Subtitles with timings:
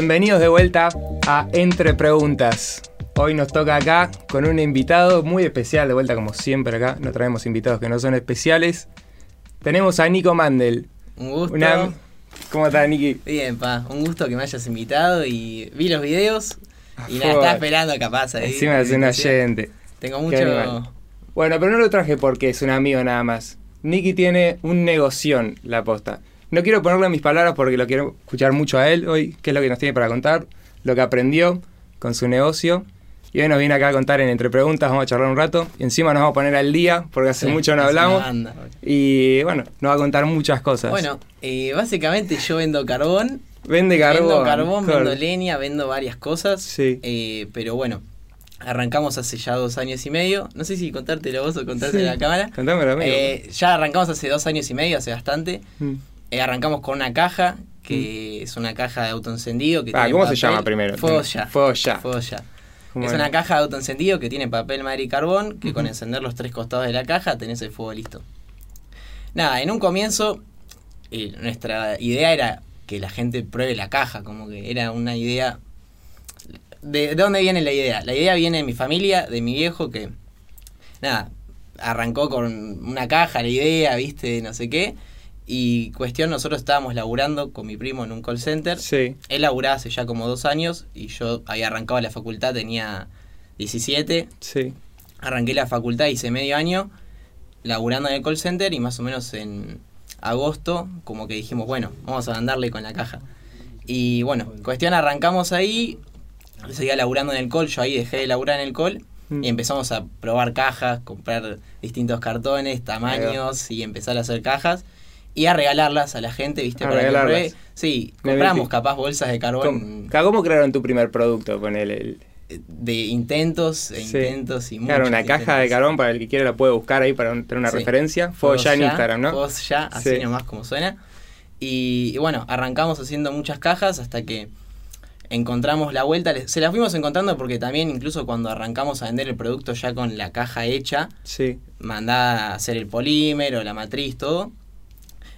[0.00, 0.88] Bienvenidos de vuelta
[1.26, 2.80] a Entre Preguntas.
[3.16, 7.12] Hoy nos toca acá con un invitado muy especial, de vuelta como siempre acá, no
[7.12, 8.88] traemos invitados que no son especiales.
[9.62, 10.88] Tenemos a Nico Mandel.
[11.18, 11.54] Un gusto.
[11.54, 11.90] Una-
[12.50, 13.20] ¿Cómo estás, Niki?
[13.26, 13.84] Bien, pa.
[13.90, 16.56] Un gusto que me hayas invitado y vi los videos
[17.06, 18.54] y nada, estaba esperando capaz ahí.
[18.54, 19.70] Encima de un oyente.
[19.98, 20.90] Tengo mucho.
[21.34, 23.58] Bueno, pero no lo traje porque es un amigo nada más.
[23.82, 26.20] Nicky tiene un negoción, la posta.
[26.50, 29.54] No quiero ponerle mis palabras porque lo quiero escuchar mucho a él hoy, qué es
[29.54, 30.46] lo que nos tiene para contar,
[30.84, 31.62] lo que aprendió
[31.98, 32.84] con su negocio.
[33.32, 35.68] Y hoy nos viene acá a contar en Entre Preguntas, vamos a charlar un rato.
[35.78, 38.24] Y encima nos vamos a poner al día porque hace Sí, mucho no hablamos.
[38.82, 40.90] Y bueno, nos va a contar muchas cosas.
[40.90, 43.40] Bueno, eh, básicamente yo vendo carbón.
[43.68, 44.28] vende carbón.
[44.28, 46.60] Vendo carbón, vendo leña, vendo varias cosas.
[46.60, 46.98] Sí.
[47.04, 48.02] Eh, pero bueno,
[48.58, 50.48] arrancamos hace ya dos años y medio.
[50.56, 52.08] No sé si contártelo vos o contártelo Sí.
[52.08, 52.50] a la cámara.
[52.52, 53.08] Contámelo, amigo.
[53.14, 55.60] Eh, ya arrancamos hace dos años y medio, hace bastante.
[55.78, 55.92] Mm.
[56.30, 59.84] Eh, arrancamos con una caja, que es una caja de autoencendido.
[59.84, 60.96] Que Ah, tiene ¿cómo se llama primero?
[61.22, 61.46] Ya.
[61.98, 62.42] Fuego ya.
[62.92, 66.22] ¿Cómo Es una caja de autoencendido que tiene papel, madera y carbón, que con encender
[66.22, 68.22] los tres costados de la caja tenés el fuego listo.
[69.34, 70.42] Nada, en un comienzo
[71.12, 75.58] eh, nuestra idea era que la gente pruebe la caja, como que era una idea...
[76.82, 78.02] ¿De, de dónde viene la idea?
[78.04, 80.08] La idea viene de mi familia, de mi viejo, que
[81.00, 81.30] nada,
[81.78, 82.46] arrancó con
[82.84, 84.94] una caja, la idea, viste, no sé qué.
[85.52, 88.78] Y cuestión, nosotros estábamos laburando con mi primo en un call center.
[88.78, 89.16] Sí.
[89.28, 93.08] Él laburaba hace ya como dos años y yo había arrancado la facultad, tenía
[93.58, 94.28] 17.
[94.38, 94.72] Sí.
[95.18, 96.88] Arranqué la facultad, hice medio año
[97.64, 99.80] laburando en el call center y más o menos en
[100.20, 103.18] agosto como que dijimos, bueno, vamos a andarle con la caja.
[103.86, 105.98] Y bueno, cuestión, arrancamos ahí,
[106.70, 109.44] seguía laburando en el call, yo ahí dejé de laburar en el call Mm.
[109.44, 114.84] y empezamos a probar cajas, comprar distintos cartones, tamaños y empezar a hacer cajas
[115.34, 116.84] y a regalarlas a la gente, ¿viste?
[116.84, 117.32] A Para que regalarlas.
[117.50, 117.54] pruebe.
[117.74, 121.60] Sí, compramos capaz bolsas de carbón ¿Cómo, ¿Cómo crearon tu primer producto?
[121.60, 122.20] Ponele el,
[122.66, 124.18] de intentos e Sí.
[124.18, 127.00] intentos y Claro, muchos una caja de carbón para el que quiera la puede buscar
[127.02, 127.76] ahí para un- tener una Sí.
[127.78, 128.32] referencia.
[128.32, 129.30] Fuego ya en Instagram, ¿no?
[129.30, 130.22] Fuegos ya, así Sí.
[130.22, 130.96] nomás como suena.
[131.60, 134.48] Y, y bueno, arrancamos haciendo muchas cajas hasta que
[135.28, 136.34] encontramos la vuelta.
[136.48, 140.18] Se la fuimos encontrando porque también incluso cuando arrancamos a vender el producto ya con
[140.18, 141.58] la caja hecha, Sí.
[141.78, 144.50] mandada a hacer el polímero, la matriz, todo.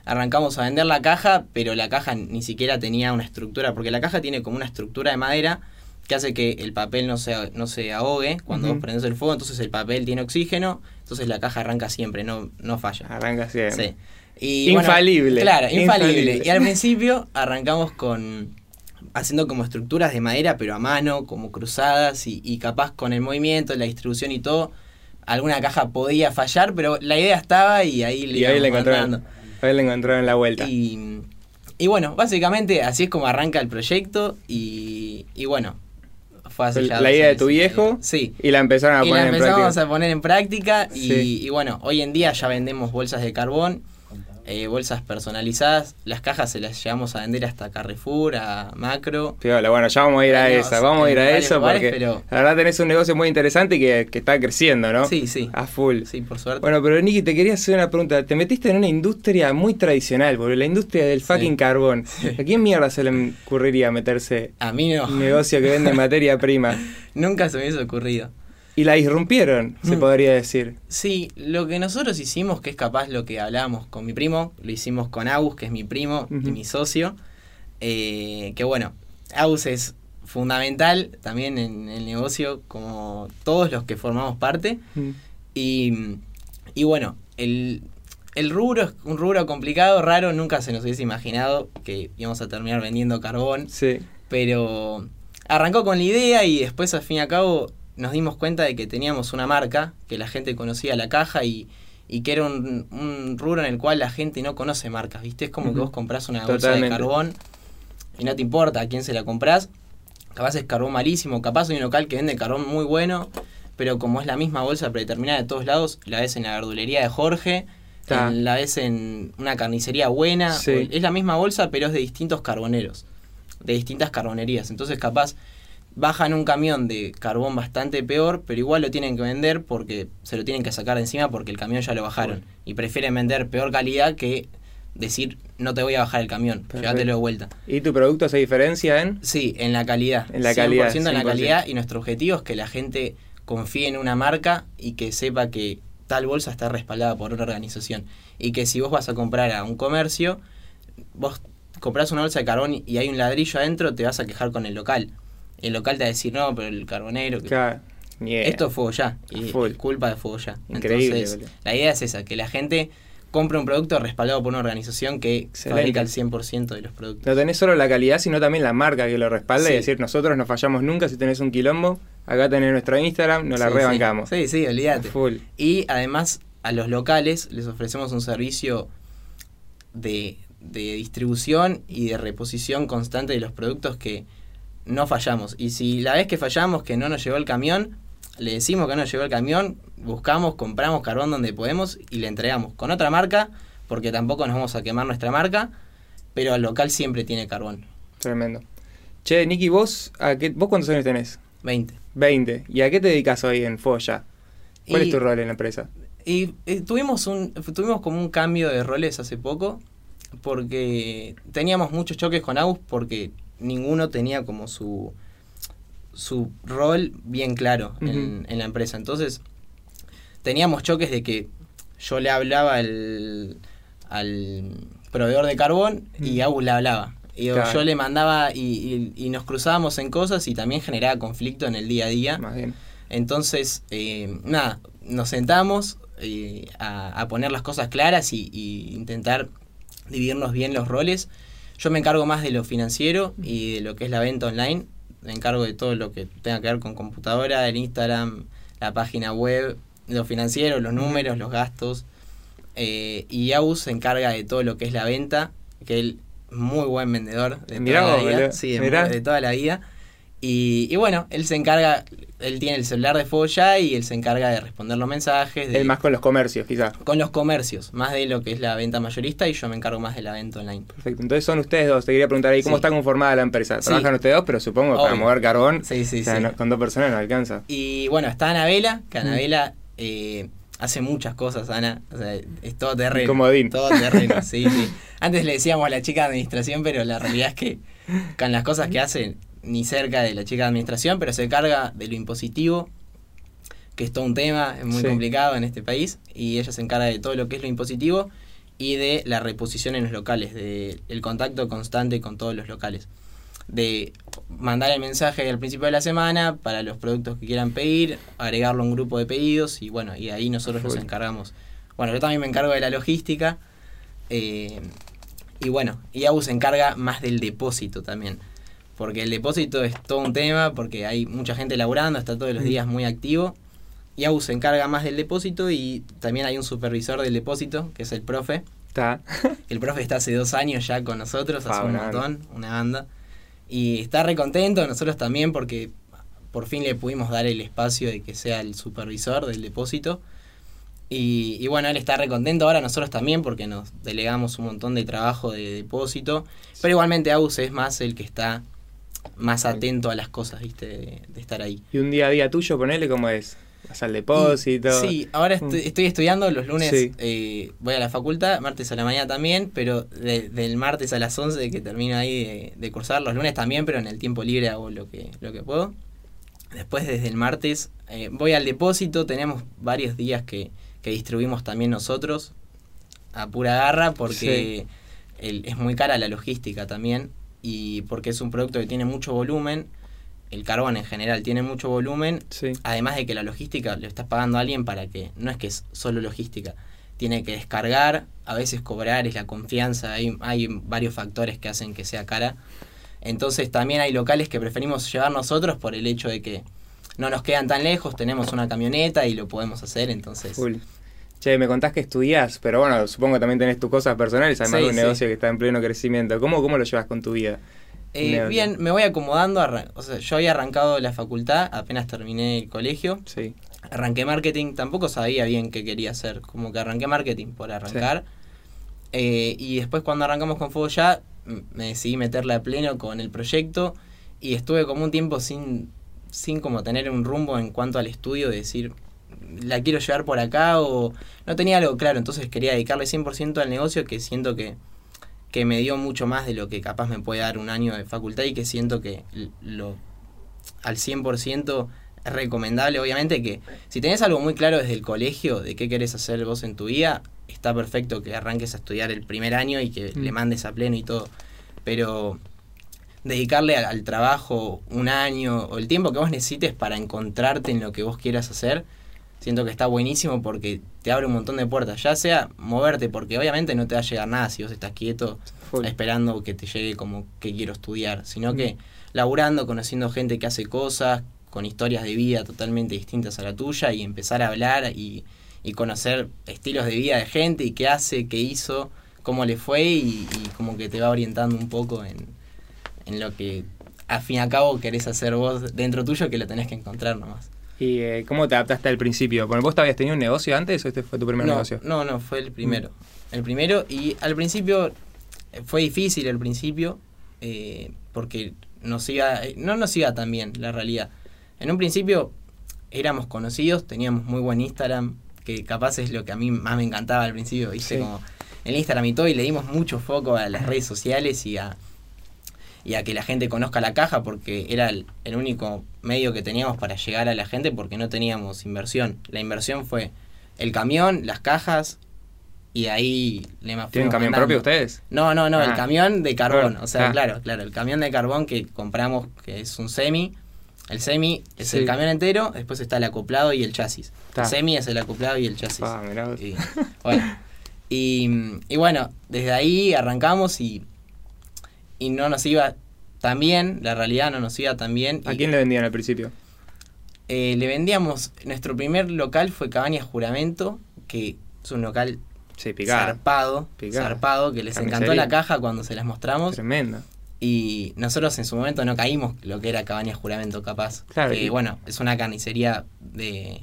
[0.04, 4.00] Arrancamos a vender la caja, pero la caja ni siquiera tenía una estructura, porque la
[4.00, 5.60] caja tiene como una estructura de madera
[6.08, 9.34] que hace que el papel no se, no se ahogue cuando vos prendés el fuego,
[9.34, 13.06] entonces el papel tiene oxígeno, entonces la caja arranca siempre, no, no falla.
[13.06, 13.60] Arranca así.
[13.70, 13.94] Sí.
[14.40, 15.40] Y, bueno, Infalible.
[15.40, 16.20] claro, infalible.
[16.20, 16.42] Infalible.
[16.44, 18.56] Y al principio arrancamos con
[19.14, 23.20] haciendo como estructuras de madera, pero a mano, como cruzadas, y, y capaz con el
[23.20, 24.72] movimiento, la distribución y todo,
[25.26, 29.22] alguna caja podía fallar, pero la idea estaba y ahí le Y ahí íbamos mandando.
[29.71, 30.65] Ahí le encontraron la vuelta.
[30.69, 31.21] Y,
[31.78, 35.77] y bueno, básicamente así es como arranca el proyecto y, y bueno,
[36.50, 38.34] fue hace ya la idea de tu viejo Sí.
[38.43, 39.83] y la empezaron a Y la poner en empezamos práctica.
[39.83, 41.41] a poner en práctica y, Sí.
[41.45, 43.83] y bueno, hoy en día ya vendemos bolsas de carbón,
[44.47, 49.36] eh, bolsas personalizadas, las cajas se las llevamos a vender hasta Carrefour, a Macro.
[49.41, 51.98] Piola, bueno, ya vamos a ir a esa, vamos a ir a eso lugares, porque
[51.98, 55.06] pero- la verdad tenés un negocio muy interesante y que, que está creciendo, ¿no?
[55.06, 55.50] Sí, sí.
[55.52, 56.02] A full.
[56.04, 56.60] Sí, por suerte.
[56.60, 58.25] Bueno, pero Nicky, te quería hacer una pregunta.
[58.25, 62.04] Te metiste en una industria muy tradicional, boludo, la industria del fucking carbón.
[62.38, 65.04] ¿A quién mierda se le ocurriría meterse a mí no.
[65.06, 66.76] un negocio que vende materia prima?
[67.14, 68.31] Nunca se me hubiese ocurrido.
[68.75, 70.00] Y la irrumpieron, se Mm.
[70.00, 70.77] podría decir.
[70.88, 74.71] Sí, lo que nosotros hicimos, que es capaz lo que hablábamos con mi primo, lo
[74.72, 77.16] hicimos con Agus, que es mi primo y mi socio.
[77.84, 78.93] eh, que bueno,
[79.34, 79.94] Agus es
[80.25, 84.78] fundamental también en el negocio, como todos los que formamos parte.
[84.94, 85.11] Mm.
[85.55, 85.93] Y,
[86.75, 87.82] y bueno, el,
[88.37, 92.49] el rubro es un rubro complicado, raro, nunca se nos hubiese imaginado que íbamos a
[92.49, 93.69] terminar vendiendo carbón.
[93.69, 93.99] Sí.
[94.29, 95.08] Pero
[95.49, 98.75] arrancó con la idea y después al fin y al cabo nos dimos cuenta de
[98.77, 101.69] que teníamos una marca, que la gente conocía la caja y,
[102.09, 105.47] y que era un, un rubro en el cual la gente no conoce marcas, ¿viste?
[105.47, 107.35] Es como que vos compras una bolsa de carbón
[108.19, 109.69] y no te importa a quién se la compras.
[110.35, 113.29] Capaz es carbón malísimo, capaz hay un local que vende carbón muy bueno,
[113.77, 117.03] pero como es la misma bolsa predeterminada de todos lados, la ves en la verdulería
[117.03, 117.67] de Jorge,
[118.09, 120.89] en- la ves en una carnicería buena, Sí.
[120.91, 123.05] es la misma bolsa pero es de distintos carboneros,
[123.62, 124.71] de distintas carbonerías.
[124.71, 125.35] Entonces capaz
[125.94, 130.37] bajan un camión de carbón bastante peor, pero igual lo tienen que vender porque se
[130.37, 132.44] lo tienen que sacar de encima porque el camión ya lo bajaron.
[132.65, 134.49] Y prefieren vender peor calidad que
[134.94, 136.81] decir no te voy a bajar el camión, Perfecto.
[136.81, 137.49] llévatelo de vuelta.
[137.67, 139.19] ¿Y tu producto se diferencia en?
[139.23, 140.27] Sí, en la calidad.
[140.35, 141.25] En la calidad, 100% en la 100%.
[141.25, 145.50] calidad y nuestro objetivo es que la gente confíe en una marca y que sepa
[145.50, 148.05] que tal bolsa está respaldada por una organización.
[148.39, 150.41] Y que si vos vas a comprar a un comercio,
[151.15, 151.41] vos
[151.81, 154.67] compras una bolsa de carbón y hay un ladrillo adentro, te vas a quejar con
[154.67, 155.11] el local.
[155.62, 157.41] El local te va a decir, no, pero el carbonero...
[157.41, 157.81] que- Claro.
[158.25, 158.43] Yeah.
[158.43, 159.19] Esto es fuego ya.
[159.31, 159.70] Y Full.
[159.73, 160.56] es culpa de fuego ya.
[160.69, 161.50] Increíble, Entonces, boludo.
[161.64, 162.91] la idea es esa, que la gente
[163.32, 165.81] compre un producto respaldado por una organización que Excelente.
[165.81, 167.26] fabrica el 100% de los productos.
[167.26, 169.73] No tenés solo la calidad, sino también la marca que lo respalda Sí.
[169.73, 173.58] y decir, nosotros no fallamos nunca si tenés un quilombo, acá tenés nuestro Instagram, nos
[173.58, 174.29] la Sí, rebancamos.
[174.29, 175.08] Sí, sí, olvídate.
[175.08, 175.37] Full.
[175.56, 178.88] Y además a los locales les ofrecemos un servicio
[179.94, 184.26] de, de distribución y de reposición constante de los productos que
[184.84, 185.55] no fallamos.
[185.58, 187.96] Y si la vez que fallamos, que no nos llegó el camión,
[188.38, 192.26] le decimos que no nos llegó el camión, buscamos, compramos carbón donde podemos y le
[192.29, 193.50] entregamos con otra marca,
[193.88, 195.70] porque tampoco nos vamos a quemar nuestra marca,
[196.34, 197.84] pero el local siempre tiene carbón.
[198.19, 198.62] Tremendo.
[199.25, 201.38] Che, Nicky, ¿vos, a qué, ¿vos cuántos años tenés?
[201.62, 201.94] 20.
[202.14, 202.64] 20.
[202.69, 204.25] ¿Y a qué te dedicas hoy en Foya?
[204.88, 205.88] ¿Cuál Y- es tu rol en la empresa?
[206.25, 209.81] Y eh, tuvimos un tuvimos como un cambio de roles hace poco
[210.40, 213.31] porque teníamos muchos choques con Agus porque
[213.62, 215.12] ninguno tenía como su
[216.14, 218.97] su rol bien claro en, la empresa.
[218.99, 219.41] Entonces
[220.43, 221.49] teníamos choques de que
[221.99, 223.56] yo le hablaba al,
[224.11, 224.75] al
[225.11, 226.41] proveedor de carbón y.
[226.41, 227.14] Agus le hablaba.
[227.35, 227.73] Y yo- Claro.
[227.73, 231.75] yo le mandaba y, y- y nos cruzábamos en cosas y también generaba conflicto en
[231.76, 232.38] el día a día.
[232.38, 232.75] Más bien.
[233.08, 239.49] Entonces, eh, nada, nos sentamos eh, a, a poner las cosas claras y, y intentar
[240.11, 241.29] dividirnos bien los roles.
[241.82, 244.87] Yo me encargo más de lo financiero y de lo que es la venta online.
[245.20, 248.44] Me encargo de todo lo que tenga que ver con computadora, el Instagram,
[248.79, 249.76] la página web,
[250.06, 252.05] lo financiero, los números, los gastos.
[252.76, 255.50] Eh, y Aus se encarga de todo lo que es la venta,
[255.84, 256.20] que él
[256.52, 258.52] es muy buen vendedor de Mirá toda vos, la vida.
[258.52, 259.81] Sí, de toda la vida.
[260.44, 262.05] Y, y bueno, él se encarga,
[262.41, 265.71] él tiene el celular de fuego ya y él se encarga de responder los mensajes,
[265.71, 266.97] de- El más con los comercios, quizás.
[266.99, 270.00] con los comercios, más de lo que es la venta mayorista y yo me encargo
[270.00, 270.83] más de la venta online.
[270.85, 271.23] Perfecto.
[271.23, 272.05] Entonces son ustedes dos.
[272.05, 272.81] Te quería preguntar ahí cómo Sí.
[272.81, 273.81] está conformada la empresa.
[273.81, 273.87] Sí.
[273.87, 275.25] Trabajan ustedes dos, pero supongo que para Obvio.
[275.25, 276.43] mover carbón, Sí, sí, o sea, sí.
[276.43, 277.62] no- con dos personas no alcanza.
[277.69, 279.23] Y bueno, está Anabela, que Mm.
[279.23, 280.49] Anabela eh,
[280.81, 282.03] hace muchas cosas, Ana.
[282.12, 283.29] O sea, es todo terreno.
[283.29, 283.71] Comodín.
[283.71, 284.89] Todo terreno, sí, sí.
[285.21, 287.79] Antes le decíamos a la chica de administración, pero la realidad es que
[288.37, 291.93] con las cosas que hace, ni cerca de la chica de administración, pero se carga
[291.94, 292.88] de lo impositivo,
[293.97, 295.09] que es todo un tema, es muy Sí.
[295.09, 298.31] complicado en este país, y ella se encarga de todo lo que es lo impositivo
[298.79, 303.06] y de la reposición en los locales, de el contacto constante con todos los locales.
[303.69, 304.12] De
[304.49, 308.82] mandar el mensaje al principio de la semana para los productos que quieran pedir, agregarlo
[308.82, 311.03] a un grupo de pedidos y bueno, y ahí nosotros nos Full.
[311.03, 311.55] encargamos.
[311.97, 313.58] Bueno, yo también me encargo de la logística
[314.31, 314.81] eh,
[315.61, 318.41] y bueno, y AU se encarga más del depósito también.
[318.97, 322.62] Porque el depósito es todo un tema, porque hay mucha gente laburando, está todos los
[322.62, 322.67] Mm.
[322.67, 323.55] días muy activo.
[324.17, 328.03] Y AU se encarga más del depósito y también hay un supervisor del depósito, que
[328.03, 328.62] es el profe.
[328.89, 329.21] Está.
[329.71, 333.06] El profe está hace dos años ya con nosotros, hace un montón, una banda.
[333.71, 335.91] Y está re contento, nosotros también, porque
[336.50, 340.21] por fin le pudimos dar el espacio de que sea el supervisor del depósito.
[341.09, 344.94] Y, y bueno, él está re contento ahora, nosotros también, porque nos delegamos un montón
[344.94, 346.44] de trabajo de depósito.
[346.83, 348.63] Pero igualmente Aus es más el que está
[349.36, 350.86] más atento a las cosas, ¿viste?
[350.86, 351.82] De, de estar ahí.
[351.93, 353.56] Y un día a día tuyo, ponele cómo es.
[353.88, 354.88] Vas al depósito.
[355.05, 355.86] Y- sí, ahora estoy, Mm.
[355.86, 357.12] estoy estudiando los lunes, Sí.
[357.19, 361.19] eh, voy a la facultad, martes a la mañana también, pero de- del martes a
[361.19, 364.44] las 11 que termino ahí de, de cursar, los lunes también, pero en el tiempo
[364.44, 365.93] libre hago lo que, lo que puedo.
[366.72, 370.70] Después desde el martes eh, voy al depósito, tenemos varios días que,
[371.02, 372.52] que distribuimos también nosotros
[373.32, 374.86] a pura garra porque
[375.38, 377.31] el- es muy cara la logística también
[377.62, 379.86] y porque es un producto que tiene mucho volumen,
[380.50, 382.72] el carbón en general tiene mucho volumen Sí.
[382.82, 385.69] Además de que la logística le estás pagando a alguien para que, no es que
[385.69, 386.74] es solo logística,
[387.16, 391.94] tiene que descargar, a veces cobrar, es la confianza, hay, hay varios factores que hacen
[391.94, 392.56] que sea cara.
[393.20, 396.64] Entonces también hay locales que preferimos llevar nosotros por el hecho de que
[397.16, 400.56] no nos quedan tan lejos, tenemos una camioneta y lo podemos hacer, entonces...
[400.56, 400.76] Full.
[401.43, 404.79] Che, me contás que estudiás, pero bueno, supongo que también tenés tus cosas personales, además
[404.79, 405.01] Sí, de un sí.
[405.03, 406.39] negocio que está en pleno crecimiento.
[406.39, 407.58] ¿Cómo, cómo lo llevas con tu vida?
[408.15, 409.61] Eh, bien, me voy acomodando,
[409.94, 413.56] o sea, yo había arrancado la facultad, apenas terminé el colegio, Sí.
[413.91, 418.22] arranqué marketing, tampoco sabía bien qué quería hacer, como que arranqué marketing por arrancar.
[419.11, 421.22] Eh, y después cuando arrancamos con Fuego Ya,
[421.75, 423.94] me decidí meterle a pleno con el proyecto
[424.41, 425.91] y estuve como un tiempo sin,
[426.31, 428.93] sin como tener un rumbo en cuanto al estudio, de decir,
[429.63, 431.13] la quiero llevar por acá o
[431.46, 434.77] no tenía algo claro, entonces quería dedicarle 100% al negocio que siento que,
[435.51, 438.05] que me dio mucho más de lo que capaz me puede dar un año de
[438.05, 439.25] facultad y que siento que
[439.63, 439.96] lo
[440.84, 441.89] al 100%
[442.25, 446.15] es recomendable, obviamente que si tenés algo muy claro desde el colegio de qué querés
[446.15, 449.91] hacer vos en tu vida, está perfecto que arranques a estudiar el primer año y
[449.91, 450.20] que Mm.
[450.22, 451.29] le mandes a pleno y todo.
[451.84, 452.39] pero
[453.25, 457.81] dedicarle al, al trabajo un año o el tiempo que vos necesites para encontrarte en
[457.81, 458.84] lo que vos quieras hacer,
[459.43, 463.37] siento que está buenísimo porque te abre un montón de puertas, ya sea moverte, porque
[463.39, 465.39] obviamente no te va a llegar nada si vos estás quieto
[465.70, 465.84] Full.
[465.84, 468.56] esperando que te llegue como que quiero estudiar, sino Mm.
[468.56, 468.77] que
[469.13, 473.93] laburando, conociendo gente que hace cosas, con historias de vida totalmente distintas a la tuya
[473.93, 475.25] y empezar a hablar y,
[475.63, 478.91] y conocer estilos de vida de gente y qué hace, qué hizo,
[479.22, 482.17] cómo le fue y, y como que te va orientando un poco en,
[483.06, 483.65] en lo que
[484.08, 487.19] a fin y a cabo querés hacer vos dentro tuyo que lo tenés que encontrar
[487.19, 487.51] nomás.
[487.82, 489.48] ¿Y eh, cómo te adaptaste al principio?
[489.48, 491.81] Bueno, ¿Vos te habías tenido un negocio antes o este fue tu primer no, negocio?
[491.82, 492.91] No, no, fue el primero.
[493.32, 494.93] El primero y al principio
[495.53, 497.01] eh, fue difícil al principio
[497.41, 501.10] eh, porque nos iba, eh, no nos iba tan bien la realidad.
[501.58, 502.31] En un principio
[502.93, 506.84] éramos conocidos, teníamos muy buen Instagram, que capaz es lo que a mí más me
[506.84, 508.01] encantaba al principio, viste, Sí.
[508.01, 508.20] como
[508.65, 511.77] el Instagram y todo, y le dimos mucho foco a las redes sociales y a,
[512.85, 516.42] y a que la gente conozca la caja, porque era el, el único medio que
[516.42, 519.18] teníamos para llegar a la gente, porque no teníamos inversión.
[519.29, 520.11] La inversión fue
[520.59, 521.98] el camión, las cajas,
[522.74, 525.03] y de ahí le ¿Tienen camión propio ustedes?
[525.11, 525.74] No, no, no, el Ah.
[525.77, 526.79] camión de carbón.
[526.79, 527.12] O sea, ah.
[527.12, 530.35] claro, claro, el camión de carbón que compramos, que es un semi.
[530.88, 531.79] El semi es Sí.
[531.79, 534.12] el camión entero, después está el acoplado y el chasis.
[534.35, 534.42] Ta.
[534.42, 535.85] El semi es el acoplado y el chasis.
[535.85, 536.31] Ah, mirá.
[536.40, 536.55] Y,
[537.03, 537.37] bueno,
[537.88, 538.31] y,
[538.68, 540.83] y bueno, desde ahí arrancamos y,
[542.03, 542.75] y no nos iba
[543.21, 545.23] tan bien, la realidad no nos iba tan bien.
[545.25, 546.31] ¿A y, quién le vendían al principio?
[547.29, 552.18] eh, le vendíamos, nuestro primer local fue Cabañas Juramento, que es un local
[552.57, 553.07] Sí, picada.
[553.07, 554.09] zarpado, Picada.
[554.09, 556.55] zarpado, que les encantó la caja cuando se las mostramos.
[556.55, 556.99] Tremendo.
[557.40, 561.05] Y nosotros en su momento no caímos lo que era Cabañas Juramento, capaz.
[561.07, 563.62] Claro, Que y- bueno, es una carnicería de,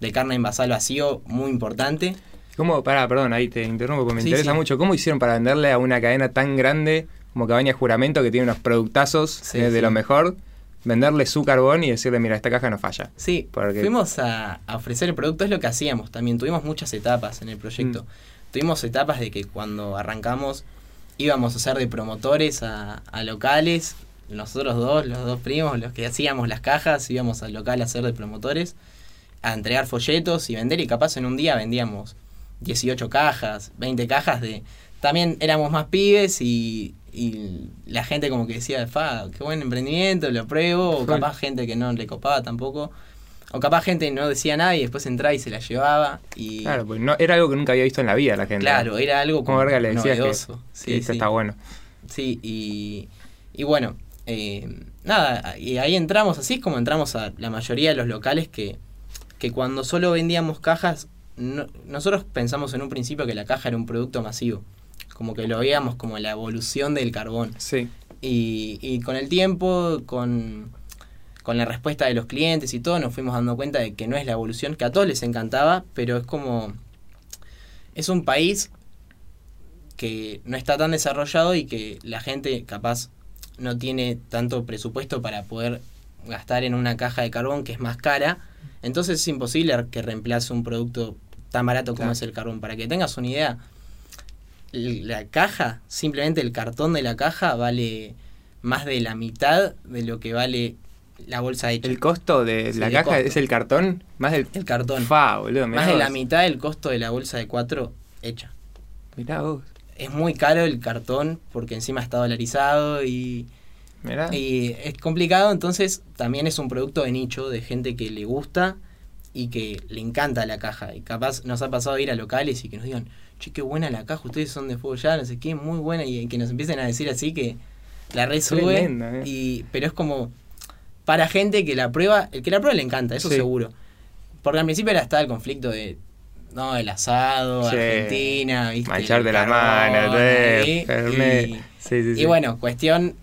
[0.00, 2.14] de carne envasada al vacío muy importante.
[2.56, 4.56] ¿Cómo, pará, perdón, ahí te interrumpo porque me Sí, interesa sí.
[4.56, 4.78] mucho.
[4.78, 8.58] ¿Cómo hicieron para venderle a una cadena tan grande como Cabaña Juramento que tiene unos
[8.60, 9.82] productazos Sí, eh, de sí.
[9.82, 10.38] lo mejor?
[10.84, 13.10] Venderle su carbón y decirle, mira, esta caja no falla.
[13.16, 16.38] Sí, Porque- fuimos a, a ofrecer el producto, es lo que hacíamos también.
[16.38, 18.04] Tuvimos muchas etapas en el proyecto.
[18.04, 18.52] Mm.
[18.52, 20.64] Tuvimos etapas de que cuando arrancamos
[21.18, 23.96] íbamos a ser de promotores a, a locales.
[24.30, 28.02] Nosotros dos, los dos primos, los que hacíamos las cajas, íbamos al local a ser
[28.02, 28.76] de promotores,
[29.42, 30.80] a entregar folletos y vender.
[30.80, 32.16] Y capaz en un día vendíamos
[32.60, 34.62] 18 cajas, 20 cajas de...
[35.00, 40.30] También éramos más pibes y, y la gente como que decía, fa, qué buen emprendimiento,
[40.30, 40.90] lo pruebo.
[40.98, 42.90] O capaz gente que no le copaba tampoco.
[43.52, 46.20] O capaz gente no decía nada y después entraba y se la llevaba.
[46.34, 48.64] Y Claro, pues no, era algo que nunca había visto en la vida la gente.
[48.64, 50.56] Claro, era algo Como como verga le decías que, novedoso.
[50.56, 51.18] que Sí, esto sí.
[51.18, 51.54] está bueno.
[52.08, 53.08] Sí, y,
[53.54, 53.96] y bueno,
[54.26, 54.68] eh,
[55.04, 58.76] nada, y ahí entramos, así es como entramos a la mayoría de los locales que,
[59.38, 63.76] que cuando solo vendíamos cajas, no- nosotros pensamos en un principio que la caja era
[63.76, 64.62] un producto masivo,
[65.16, 67.54] como que lo veíamos como la evolución del carbón.
[67.56, 67.88] Sí.
[68.20, 70.70] Y, y con el tiempo, con,
[71.42, 74.16] con la respuesta de los clientes y todo, nos fuimos dando cuenta de que no
[74.18, 76.74] es la evolución, que a todos les encantaba, pero es como...
[77.94, 78.70] Es un país
[79.96, 83.08] que no está tan desarrollado y que la gente capaz
[83.56, 85.80] no tiene tanto presupuesto para poder
[86.28, 88.36] gastar en una caja de carbón que es más cara.
[88.82, 91.16] Entonces es imposible que reemplace un producto
[91.50, 92.12] tan barato como Claro.
[92.12, 92.60] es el carbón.
[92.60, 93.58] Para que tengas una idea,
[94.72, 98.14] la caja, simplemente el cartón de la caja vale
[98.62, 100.76] más de la mitad de lo que vale
[101.26, 101.88] la bolsa hecha.
[101.88, 103.20] El costo de Sí, la caja costo.
[103.20, 105.02] es el cartón, más del El cartón.
[105.04, 107.92] Fa, boludo, más de la mitad del costo de la bolsa de cuatro
[108.22, 108.52] hecha.
[109.16, 109.62] Mirá vos.
[109.96, 113.46] Es muy caro el cartón porque encima está dolarizado y,
[114.02, 114.28] Mirá.
[114.34, 118.76] y es complicado, entonces también es un producto de nicho, de gente que le gusta
[119.38, 120.94] y que le encanta la caja.
[120.94, 123.06] Y capaz nos ha pasado ir a locales y que nos digan,
[123.38, 126.04] che, qué buena la caja, ustedes son de fuego ya, no sé qué, muy buena,
[126.04, 127.56] y que nos empiecen a decir así que
[128.14, 128.84] la re sube.
[128.84, 129.22] Eh.
[129.26, 130.30] y, pero es como
[131.04, 133.36] para gente que la prueba, el que la prueba le encanta, eso Sí.
[133.36, 133.72] seguro.
[134.42, 135.98] Porque al principio era estaba el conflicto de
[136.54, 137.76] no, el asado, Sí.
[137.76, 138.88] Argentina, ¿viste?
[138.90, 141.48] Manchar de El la mano, carbón ahí, Fernet.
[141.48, 141.60] y- Sí,
[142.02, 142.20] sí, sí.
[142.22, 143.14] y bueno, cuestión,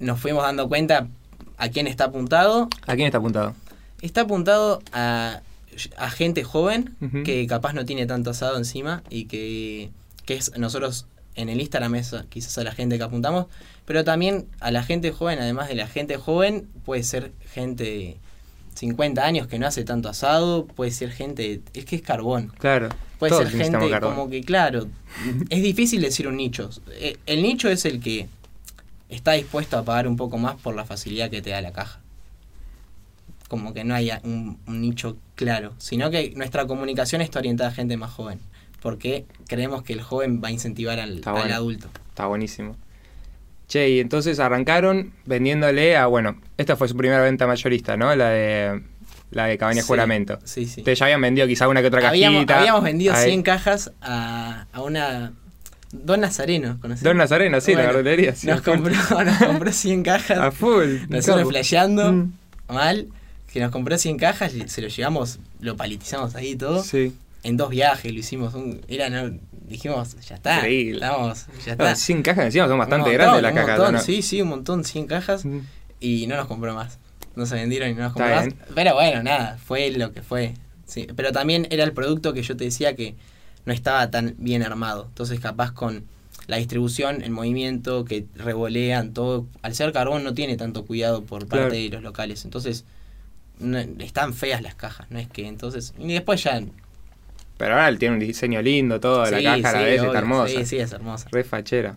[0.00, 1.08] nos fuimos dando cuenta
[1.56, 2.68] a quién está apuntado.
[2.86, 3.54] ¿A quién está apuntado?
[4.02, 5.40] Está apuntado a,
[5.96, 6.94] a gente joven
[7.24, 9.90] que capaz no tiene tanto asado encima y que,
[10.26, 13.46] que es nosotros en el Instagram es quizás a la gente que apuntamos,
[13.86, 18.16] pero también a la gente joven, además de la gente joven, puede ser gente de
[18.74, 22.52] 50 años que no hace tanto asado, puede ser gente, es que es carbón.
[22.58, 22.88] Claro.
[23.18, 24.14] Puede ser gente carbón.
[24.14, 24.88] como que, claro,
[25.48, 26.68] es difícil decir un nicho.
[26.92, 28.28] Eh, El nicho es el que
[29.08, 32.00] está dispuesto a pagar un poco más por la facilidad que te da la caja.
[33.52, 37.72] Como que no hay un, un nicho claro, sino que nuestra comunicación está orientada a
[37.74, 38.40] gente más joven,
[38.80, 41.54] porque creemos que el joven va a incentivar al, Está al bueno.
[41.54, 41.88] adulto.
[42.08, 42.76] Está buenísimo.
[43.68, 48.16] Che, y entonces arrancaron vendiéndole a, bueno, esta fue su primera venta mayorista, ¿no?
[48.16, 48.82] La de
[49.32, 50.38] la de Cabaña Sí, Juramento.
[50.44, 50.80] Sí, sí.
[50.80, 52.58] Ustedes ya habían vendido quizá una que otra cajita.
[52.58, 53.26] habíamos vendido Ahí.
[53.32, 55.34] 100 cajas a, a una...
[55.92, 57.04] Don Nazareno, ¿conocés?
[57.04, 58.34] Don Nazareno, sí, la verdulería.
[58.34, 60.38] sí, nos, compró, nos compró 100 cajas.
[60.38, 60.96] A full.
[61.10, 62.32] Nosotros flasheando Mm,
[62.68, 63.08] mal,
[63.52, 66.82] que nos compró 100 cajas se lo llevamos, lo palitizamos ahí y todo.
[66.82, 67.14] Sí.
[67.42, 68.54] En dos viajes lo hicimos.
[68.54, 69.36] Un, era, no,
[69.68, 70.56] dijimos, ya está.
[70.56, 71.04] Increíble.
[71.04, 71.94] Estamos, ya está.
[71.96, 74.00] 100 cajas encima son bastante Un grandes montón, las un cajas, montón, ¿no?
[74.00, 75.44] Sí, sí, un montón, 100 cajas.
[75.44, 75.58] Mm.
[76.00, 76.98] Y no nos compró más.
[77.36, 78.48] No se vendieron y no nos compró más.
[78.74, 80.54] Pero bueno, nada, fue lo que fue.
[80.86, 83.14] Sí, pero también era el producto que yo te decía que
[83.64, 85.06] no estaba tan bien armado.
[85.08, 86.04] Entonces, capaz con
[86.46, 89.46] la distribución, el movimiento, que revolean, todo.
[89.62, 91.74] Al ser carbón no tiene tanto cuidado por parte Claro.
[91.74, 92.44] de los locales.
[92.44, 92.84] Entonces,
[93.62, 95.94] no- están feas las cajas, no es que entonces.
[95.98, 96.60] Y después ya.
[97.56, 100.18] Pero ahora tiene un diseño lindo, todo, la sí, caja a la vez obvio, está
[100.18, 100.48] hermosa.
[100.58, 101.28] Sí, sí, es hermosa.
[101.30, 101.96] Re fachera.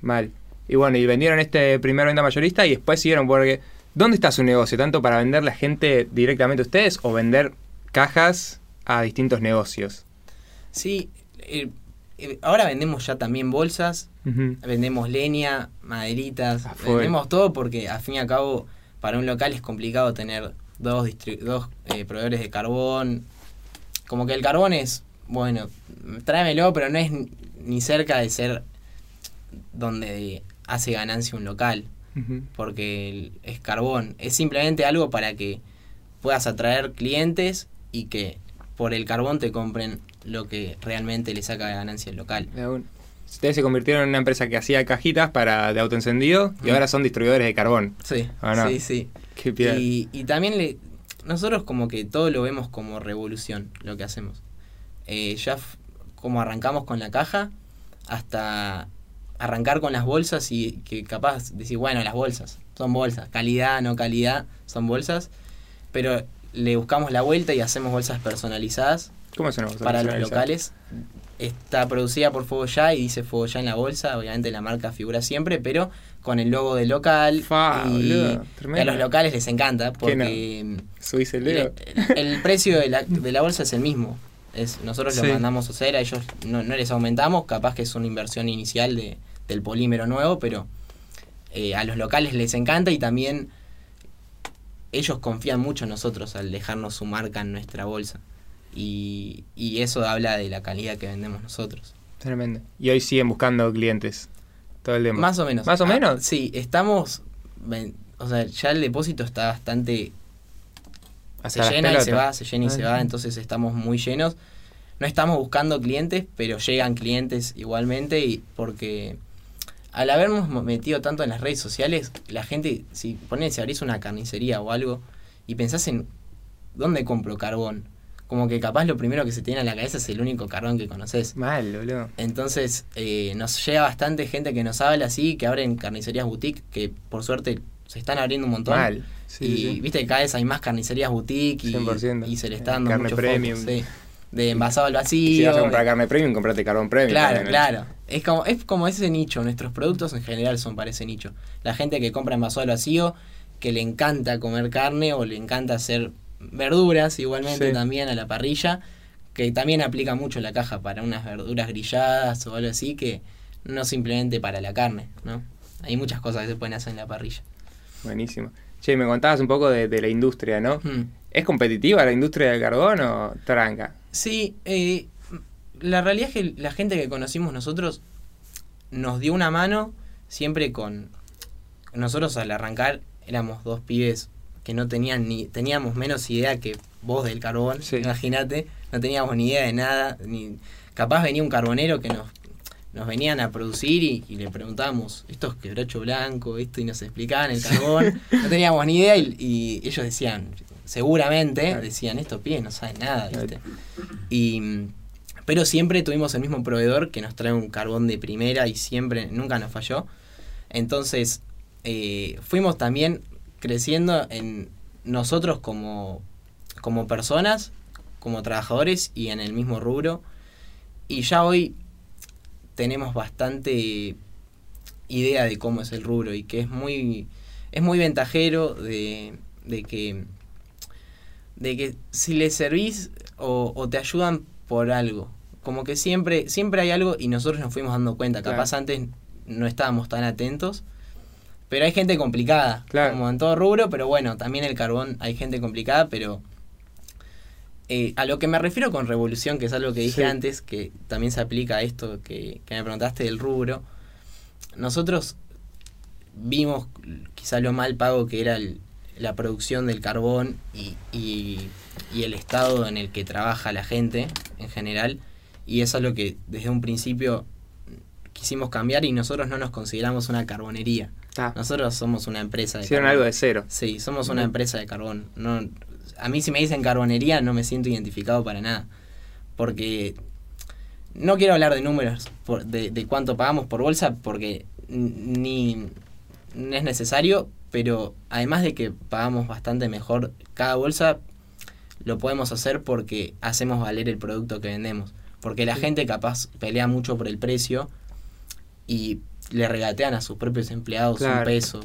[0.00, 0.30] Mal.
[0.68, 3.60] Y bueno, y vendieron este primer venta mayorista y después siguieron porque...
[3.92, 4.78] ¿Dónde está su negocio?
[4.78, 7.52] ¿Tanto para vender la gente directamente a ustedes o vender
[7.90, 10.06] cajas a distintos negocios?
[10.70, 11.10] Sí,
[11.40, 11.70] eh,
[12.18, 18.18] eh, ahora vendemos ya también bolsas, vendemos leña, maderitas, vendemos todo porque al fin y
[18.20, 18.68] al cabo
[19.00, 21.08] para un local es complicado tener dos,
[21.40, 23.24] dos eh, proveedores de carbón.
[24.08, 25.68] Como que el carbón es, bueno,
[26.24, 27.10] tráemelo, pero no es
[27.64, 28.62] ni- cerca de ser
[29.72, 31.84] donde hace ganancia un local,
[32.56, 35.60] porque es carbón, es simplemente algo para que
[36.22, 38.38] puedas atraer clientes y que
[38.76, 42.48] por el carbón te compren lo que realmente le saca ganancia el local.
[43.28, 46.74] Ustedes se convirtieron en una empresa que hacía cajitas para de autoencendido y Mm.
[46.74, 47.94] ahora son distribuidores de carbón.
[48.04, 48.68] Sí, no.
[48.68, 49.08] sí, sí.
[49.42, 49.78] Qué.
[49.78, 50.78] Y, y también le,
[51.24, 54.42] nosotros como que todo lo vemos como revolución, lo que hacemos.
[55.06, 55.56] Eh, ya
[56.14, 57.50] como arrancamos con la caja,
[58.06, 58.88] hasta
[59.38, 63.96] arrancar con las bolsas y que capaz decir, bueno, las bolsas, son bolsas, calidad, no
[63.96, 65.30] calidad, son bolsas,
[65.92, 70.18] pero le buscamos la vuelta y hacemos bolsas personalizadas ¿Cómo es una bolsa para los
[70.18, 70.72] locales.
[71.38, 74.18] Está producida por Fuego Ya y dice Fuego Ya en la bolsa.
[74.18, 75.90] Obviamente la marca figura siempre, pero
[76.22, 77.42] con el logo del local.
[77.42, 78.44] Fa, y, boludo,
[78.76, 81.72] y a los locales les encanta porque Subís el
[82.16, 84.18] el, precio de la, de la bolsa es el mismo.
[84.54, 85.26] Es, nosotros Sí.
[85.26, 88.48] lo mandamos a hacer, a ellos no, no les aumentamos, capaz que es una inversión
[88.48, 89.16] inicial de,
[89.48, 90.66] del polímero nuevo, pero
[91.52, 93.48] eh, a los locales les encanta y también
[94.92, 98.20] ellos confían mucho en nosotros al dejarnos su marca en nuestra bolsa.
[98.74, 101.94] Y, y eso habla de la calidad que vendemos nosotros.
[102.18, 102.60] Tremendo.
[102.78, 104.28] Y hoy siguen buscando clientes.
[104.90, 105.20] Todo el tiempo.
[105.20, 105.66] Más o menos.
[105.66, 106.24] ¿Más o Ah, menos?
[106.24, 107.22] sí, estamos...
[108.18, 110.10] O sea, ya el depósito está bastante
[111.44, 113.98] Hasta se llena y se va, se llena y Ah, se va, entonces estamos muy
[113.98, 114.36] llenos.
[114.98, 119.16] No estamos buscando clientes, pero llegan clientes igualmente y porque
[119.92, 124.00] al habernos metido tanto en las redes sociales, la gente, si ponen, si abrís una
[124.00, 125.00] carnicería o algo
[125.46, 126.06] y pensás en
[126.74, 127.84] dónde compro carbón,
[128.30, 130.46] como que capaz lo primero que se te viene a la cabeza es el único
[130.46, 131.36] carbón que conoces.
[131.36, 132.10] Mal, boludo.
[132.16, 136.92] Entonces eh, nos llega bastante gente que nos habla así, que abren carnicerías boutique, que
[137.08, 138.78] por suerte se están abriendo un montón.
[138.78, 139.04] Mal.
[139.26, 142.28] Sí, y sí, viste que cada vez hay más carnicerías boutique y, 100%.
[142.28, 143.58] y se le está dando Carne mucho premium.
[143.58, 143.84] foco, sí.
[144.30, 145.36] de envasado al vacío.
[145.36, 147.10] Si vas a comprar carne premium, comprate carbón premium.
[147.10, 147.50] claro, también, ¿no?
[147.50, 147.86] claro.
[148.06, 149.42] Es como, es como ese nicho.
[149.42, 151.32] Nuestros productos en general son para ese nicho.
[151.64, 153.16] La gente que compra envasado al vacío,
[153.58, 157.72] que le encanta comer carne o le encanta hacer verduras igualmente Sí.
[157.72, 158.80] también a la parrilla,
[159.34, 163.20] que también aplica mucho la caja para unas verduras grilladas o algo así, que
[163.64, 165.42] no simplemente para la carne, ¿no?
[165.82, 167.42] Hay muchas cosas que se pueden hacer en la parrilla.
[168.02, 168.50] Buenísimo.
[168.80, 170.80] Che, me contabas un poco de, de la industria, ¿no?
[170.82, 171.04] Hmm.
[171.30, 173.94] ¿Es competitiva la industria del carbón o tranca?
[174.10, 175.06] Sí, eh,
[175.80, 178.00] la realidad es que la gente que conocimos nosotros
[178.90, 179.92] nos dio una mano
[180.28, 181.10] siempre con...
[181.92, 184.28] Nosotros al arrancar éramos dos pibes
[184.70, 185.46] que no tenían ni...
[185.46, 187.96] Teníamos menos idea que vos del carbón, Sí.
[187.96, 188.68] imagínate.
[188.92, 190.16] No teníamos ni idea de nada.
[190.24, 190.58] Ni,
[190.94, 192.28] capaz venía un carbonero que nos,
[192.92, 197.02] nos venían a producir y, y le preguntábamos, esto es quebracho blanco, esto, y nos
[197.02, 198.20] explicaban el carbón.
[198.30, 200.50] no teníamos ni idea y, y ellos decían,
[200.84, 203.58] seguramente, decían, estos pibes no saben nada, ¿viste?
[204.28, 204.62] Y,
[205.46, 209.26] pero siempre tuvimos el mismo proveedor que nos trae un carbón de primera y siempre,
[209.32, 210.06] nunca nos falló.
[210.68, 211.42] Entonces,
[211.82, 213.22] eh, fuimos también
[213.60, 214.68] creciendo en
[215.04, 216.20] nosotros como,
[216.80, 217.72] como personas,
[218.18, 220.22] como trabajadores y en el mismo rubro.
[221.08, 221.74] Y ya hoy
[222.74, 224.16] tenemos bastante
[225.08, 227.28] idea de cómo es el rubro y que es muy,
[227.72, 230.24] es muy ventajero de, de que
[231.56, 235.30] de que si le servís o, o te ayudan por algo.
[235.62, 238.40] Como que siempre, siempre hay algo y nosotros nos fuimos dando cuenta.
[238.42, 238.56] Claro.
[238.56, 239.08] Capaz antes
[239.46, 240.84] no estábamos tan atentos.
[241.70, 243.12] Pero hay gente complicada, Claro.
[243.12, 246.42] como en todo rubro, pero bueno, también el carbón hay gente complicada, pero
[247.88, 250.28] eh, a lo que me refiero con revolución, que es algo que dije Sí.
[250.28, 253.82] antes, que también se aplica a esto que, que me preguntaste del rubro,
[254.76, 255.36] nosotros
[256.34, 256.86] vimos
[257.34, 258.80] quizá lo mal pago que era el-
[259.18, 261.68] la producción del carbón y, y-
[262.14, 264.28] y el estado en el que trabaja la gente
[264.58, 265.18] en general,
[265.66, 267.44] y eso es lo que desde un principio
[268.32, 271.10] quisimos cambiar y nosotros no nos consideramos una carbonería.
[271.36, 273.12] Ah, Nosotros somos una empresa de hicieron carbón.
[273.18, 273.64] algo de cero.
[273.68, 275.26] Sí, somos una empresa de carbón.
[275.36, 275.60] No,
[276.18, 278.86] a mí si me dicen carbonería no me siento identificado para nada.
[279.56, 280.14] Porque
[281.14, 285.86] no quiero hablar de números, por- de, de cuánto pagamos por bolsa, porque ni,
[286.54, 291.18] ni es necesario, pero además de que pagamos bastante mejor cada bolsa,
[292.04, 295.12] lo podemos hacer porque hacemos valer el producto que vendemos.
[295.40, 295.82] Porque la Sí.
[295.82, 297.88] gente capaz pelea mucho por el precio
[298.86, 301.44] y le regatean a sus propios empleados un Claro.
[301.44, 301.80] peso.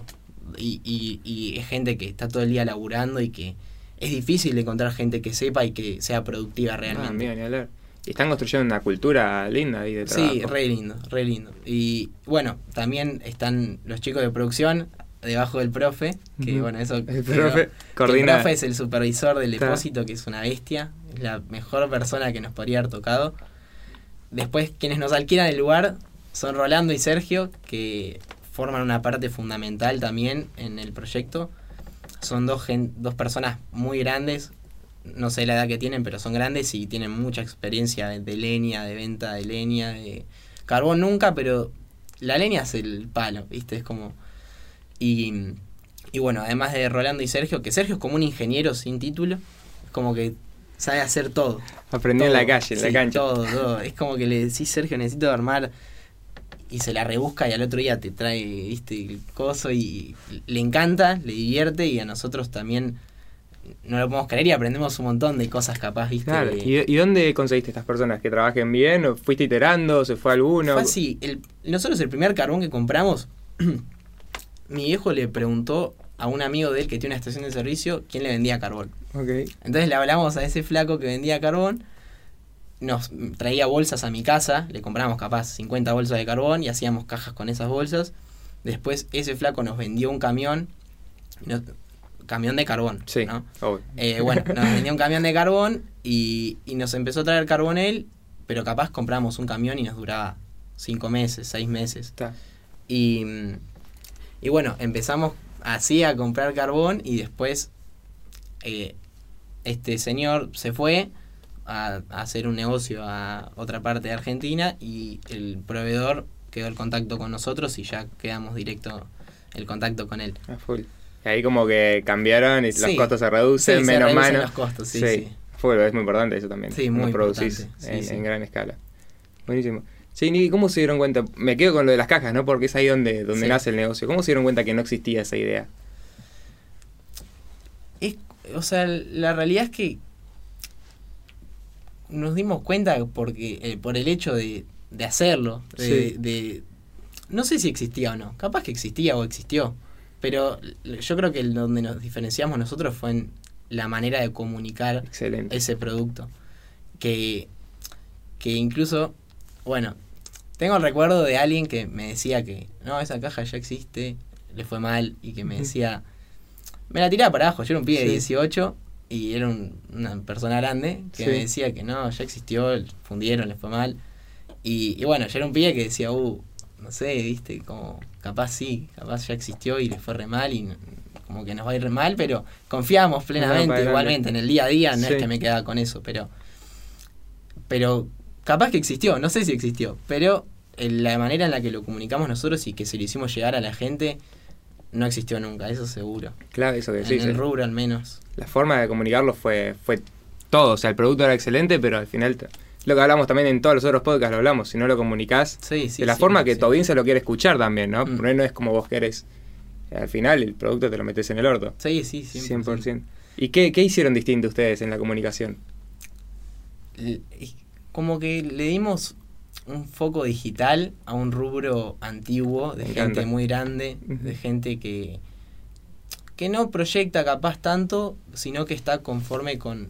[0.57, 3.55] Y, y, y es gente que está todo el día laburando y que
[3.97, 7.13] es difícil encontrar gente que sepa y que sea productiva Ah, realmente.
[7.13, 7.69] mira, ni hablar.
[8.05, 10.33] Y están construyendo una cultura linda ahí de trabajo.
[10.33, 11.51] Sí, re lindo, re lindo.
[11.65, 14.89] Y bueno, también están los chicos de producción
[15.23, 16.97] debajo del profe, que bueno, eso...
[16.97, 18.33] El pero- profe el coordina.
[18.35, 19.65] profe es el supervisor del Claro.
[19.71, 23.33] depósito, que es una bestia, es la mejor persona que nos podría haber tocado.
[24.29, 25.95] Después, quienes nos alquilan el lugar
[26.35, 28.19] son Rolando y Sergio, que
[28.51, 31.49] forman una parte fundamental también en el proyecto.
[32.21, 34.51] Son dos, gen- dos personas muy grandes,
[35.03, 38.35] no sé la edad que tienen, pero son grandes y tienen mucha experiencia de, de
[38.35, 40.25] leña, de venta de leña, de
[40.65, 41.71] carbón nunca, pero
[42.19, 43.77] la leña es el palo, ¿viste?
[43.77, 44.13] Es como...
[44.99, 45.53] Y,
[46.11, 49.35] y bueno, además de Rolando y Sergio, que Sergio es como un ingeniero sin título,
[49.35, 50.33] es como que
[50.77, 51.61] sabe hacer todo.
[51.91, 53.19] Aprendió en la calle, en la Sí, cancha.
[53.19, 53.79] Todo, todo.
[53.81, 55.71] Es como que le decís, Sergio, necesito armar.
[56.69, 60.15] Y se la rebusca y al otro día te trae, viste, el coso y
[60.47, 62.97] le encanta, le divierte y a nosotros también
[63.83, 66.31] no lo podemos creer y aprendemos un montón de cosas capaz, viste.
[66.31, 66.55] Claro.
[66.55, 68.21] ¿Y, y dónde conseguiste estas personas?
[68.21, 69.05] ¿Que trabajen bien?
[69.05, 70.05] ¿O fuiste iterando?
[70.05, 70.73] ¿Se fue alguno?
[70.73, 73.27] Fue así, el, nosotros el primer carbón que compramos,
[74.69, 78.03] mi viejo le preguntó a un amigo de él que tiene una estación de servicio
[78.09, 78.91] quién le vendía carbón.
[79.13, 81.83] Entonces le hablamos a ese flaco que vendía carbón,
[82.85, 87.05] nos traía bolsas a mi casa, le compramos capaz 50 bolsas de carbón y hacíamos
[87.05, 88.13] cajas con esas bolsas.
[88.63, 90.67] Después ese flaco nos vendió un camión,
[92.25, 93.25] camión de carbón, Sí.
[93.25, 93.43] ¿no?
[93.97, 97.77] Eh, bueno, nos vendió un camión de carbón y, y nos empezó a traer carbón
[97.77, 98.07] él,
[98.47, 100.37] pero capaz compramos un camión y nos duraba
[100.77, 102.13] 5 meses, 6 meses.
[102.87, 103.23] Y,
[104.41, 107.71] y bueno, empezamos así a comprar carbón y después
[108.63, 108.95] eh,
[109.63, 111.09] este señor se fue
[111.65, 116.75] a, a hacer un negocio a otra parte de Argentina y el proveedor quedó el
[116.75, 119.05] contacto con nosotros y ya quedamos directo
[119.55, 120.35] el contacto con él.
[120.47, 120.81] A full.
[121.25, 124.41] Y ahí como que cambiaron y los costos se reducen, Sí, se menos reducen mano.
[124.43, 125.27] los costos, sí, sí.
[125.57, 126.71] Full, es muy importante eso también.
[126.71, 128.75] Sí, muy producís en, gran escala.
[129.47, 129.83] Buenísimo.
[130.13, 131.25] Sí, Niki, ¿cómo se dieron cuenta?
[131.35, 132.45] Me quedo con lo de las cajas, ¿no?
[132.45, 134.07] Porque es ahí donde, donde nace el negocio.
[134.07, 135.67] ¿Cómo se dieron cuenta que no existía esa idea?
[137.99, 138.15] Es,
[138.53, 139.97] o sea, la realidad es que
[142.09, 146.15] nos dimos cuenta porque eh, por el hecho de, de hacerlo, de, Sí.
[146.19, 146.63] de-
[147.29, 149.73] no sé si existía o no, capaz que existía o existió,
[150.21, 153.31] pero yo creo que donde nos diferenciamos nosotros fue en
[153.69, 155.55] la manera de comunicar Excelente.
[155.55, 156.29] ese producto.
[156.99, 157.47] Que,
[158.39, 159.13] que incluso,
[159.65, 159.95] bueno,
[160.57, 164.15] tengo el recuerdo de alguien que me decía que, no, esa caja ya existe,
[164.55, 166.03] le fue mal, y que me decía,
[166.89, 168.33] me la tiraba para abajo, yo era un pibe de Sí.
[168.33, 168.75] 18
[169.09, 171.29] y era un- una persona grande que Sí.
[171.29, 172.69] me decía que no, ya existió,
[173.03, 173.97] fundieron, le fue mal.
[174.63, 176.41] Y, y bueno, yo era un pibe que decía, uh,
[176.81, 180.69] no sé, viste, como capaz sí, capaz ya existió y le fue re mal y
[181.27, 184.65] como que nos va a ir re mal, pero confiamos plenamente, igualmente, en el día
[184.65, 185.13] a día, no Sí.
[185.13, 186.29] es que me quedaba con eso, pero
[187.67, 188.07] pero
[188.43, 190.45] capaz que existió, no sé si existió, pero
[190.77, 193.55] en la manera en la que lo comunicamos nosotros y que se lo hicimos llegar
[193.55, 194.17] a la gente
[194.95, 196.31] no existió nunca, eso seguro.
[196.51, 197.23] Claro, eso que en decís.
[197.23, 197.33] el eh.
[197.33, 198.21] rubro al menos.
[198.35, 199.99] La forma de comunicarlo fue, fue
[200.49, 200.73] todo.
[200.73, 202.37] O sea, el producto era excelente, pero al final,
[202.85, 204.69] lo que hablamos también en todos los otros podcasts, lo hablamos.
[204.69, 206.01] Si no lo comunicás, Sí, sí.
[206.01, 208.05] de la sí, forma que tu audiencia lo quiere escuchar también, ¿no?
[208.05, 208.17] Mm.
[208.17, 209.25] Porque no es como vos querés.
[209.91, 211.73] Al final, el producto te lo metes en el orto.
[211.77, 212.63] Sí, sí, 100%.
[212.63, 213.01] 100%.
[213.37, 215.57] ¿Y qué, qué hicieron distinto ustedes en la comunicación?
[217.91, 219.15] Como que le dimos
[219.67, 223.25] un foco digital a un rubro antiguo de Me gente encanta.
[223.25, 225.19] muy grande, de gente que
[226.35, 229.89] que no proyecta capaz tanto, sino que está conforme con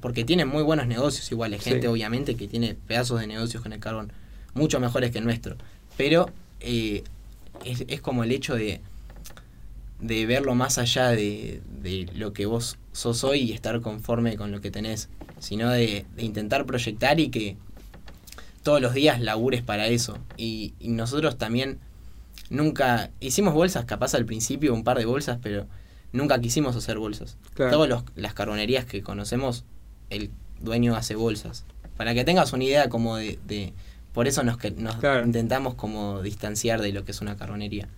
[0.00, 1.70] porque tienen muy buenos negocios igual, Sí.
[1.70, 4.12] gente obviamente que tiene pedazos de negocios con el carbón
[4.54, 5.56] mucho mejores que el nuestro,
[5.96, 7.02] pero eh,
[7.64, 8.80] es, es como el hecho de,
[10.00, 14.50] de verlo más allá de, de lo que vos sos hoy y estar conforme con
[14.52, 17.56] lo que tenés, sino de, de intentar proyectar y que
[18.62, 20.18] todos los días labures para eso.
[20.36, 21.78] Y, y nosotros también
[22.50, 25.66] nunca hicimos bolsas, capaz al principio un par de bolsas, pero
[26.12, 27.36] nunca quisimos hacer bolsas.
[27.54, 27.72] Claro.
[27.72, 29.64] Todas los- las carbonerías que conocemos,
[30.10, 31.64] el dueño hace bolsas.
[31.96, 33.38] Para que tengas una idea como de...
[33.46, 33.72] de-
[34.12, 35.24] por eso nos, nos Claro.
[35.24, 37.88] intentamos como distanciar de lo que es una carbonería.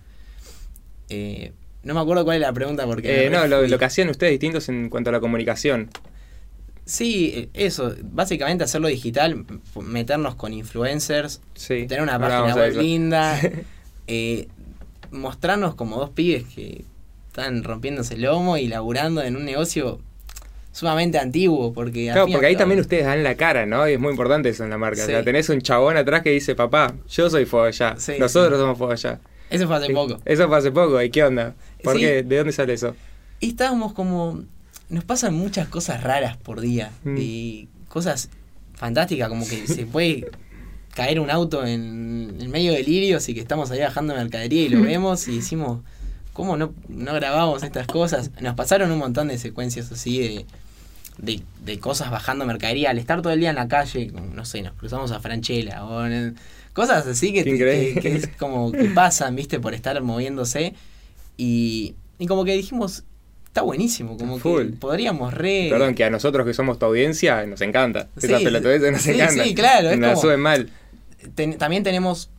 [1.09, 1.51] Eh,
[1.83, 3.25] no me acuerdo cuál es la pregunta porque...
[3.27, 5.89] Eh, no, lo, lo que hacían ustedes distintos en cuanto a la comunicación.
[6.85, 7.93] Sí, eh, eso.
[8.03, 9.43] Básicamente hacerlo digital,
[9.81, 11.87] meternos con influencers, Sí.
[11.87, 13.39] tener una página web linda,
[14.07, 14.47] eh,
[15.11, 16.85] mostrarnos como dos pibes que
[17.27, 19.99] están rompiéndose el lomo y laburando en un negocio
[20.71, 21.73] sumamente antiguo.
[21.73, 23.87] Porque, Claro, porque ahí también ustedes dan la cara, ¿no?
[23.89, 24.97] Y es muy importante eso en la marca.
[24.97, 25.03] Sí.
[25.03, 27.95] O sea, tenés un chabón atrás que dice, papá, yo soy Fuego Allá.
[27.97, 29.19] Sí, Nosotros somos Fuego Allá.
[29.49, 30.19] Eso fue hace poco.
[30.25, 31.01] Eso fue hace poco.
[31.01, 31.55] ¿Y qué onda?
[31.83, 32.23] ¿Por qué?
[32.23, 32.95] ¿De dónde sale eso?
[33.39, 34.43] Y estábamos como.
[34.89, 36.91] Nos pasan muchas cosas raras por día.
[37.03, 37.17] Mm.
[37.19, 38.29] Y cosas
[38.73, 40.29] fantásticas, como que se puede
[40.93, 44.69] caer un auto en, en medio de lirios y que estamos ahí bajando mercadería y
[44.69, 45.81] lo vemos y decimos,
[46.33, 48.31] ¿cómo no, no grabamos estas cosas?
[48.41, 50.45] Nos pasaron un montón de secuencias así de,
[51.17, 52.89] de, de cosas bajando mercadería.
[52.91, 56.05] Al estar todo el día en la calle, no sé, nos cruzamos a Franchella o
[56.05, 56.35] en-
[56.73, 60.73] cosas así que, que es como que pasan, viste, por estar moviéndose.
[61.37, 63.03] Y, y como que dijimos,
[63.55, 64.65] está buenísimo, como Full.
[64.65, 65.67] que podríamos re...
[65.69, 68.09] Perdón, que a nosotros que somos tu audiencia nos encanta.
[68.17, 69.13] Sí, nos sí,
[69.43, 70.69] sí, claro, es Nos como- suben mal.
[71.35, 72.29] ten- también tenemos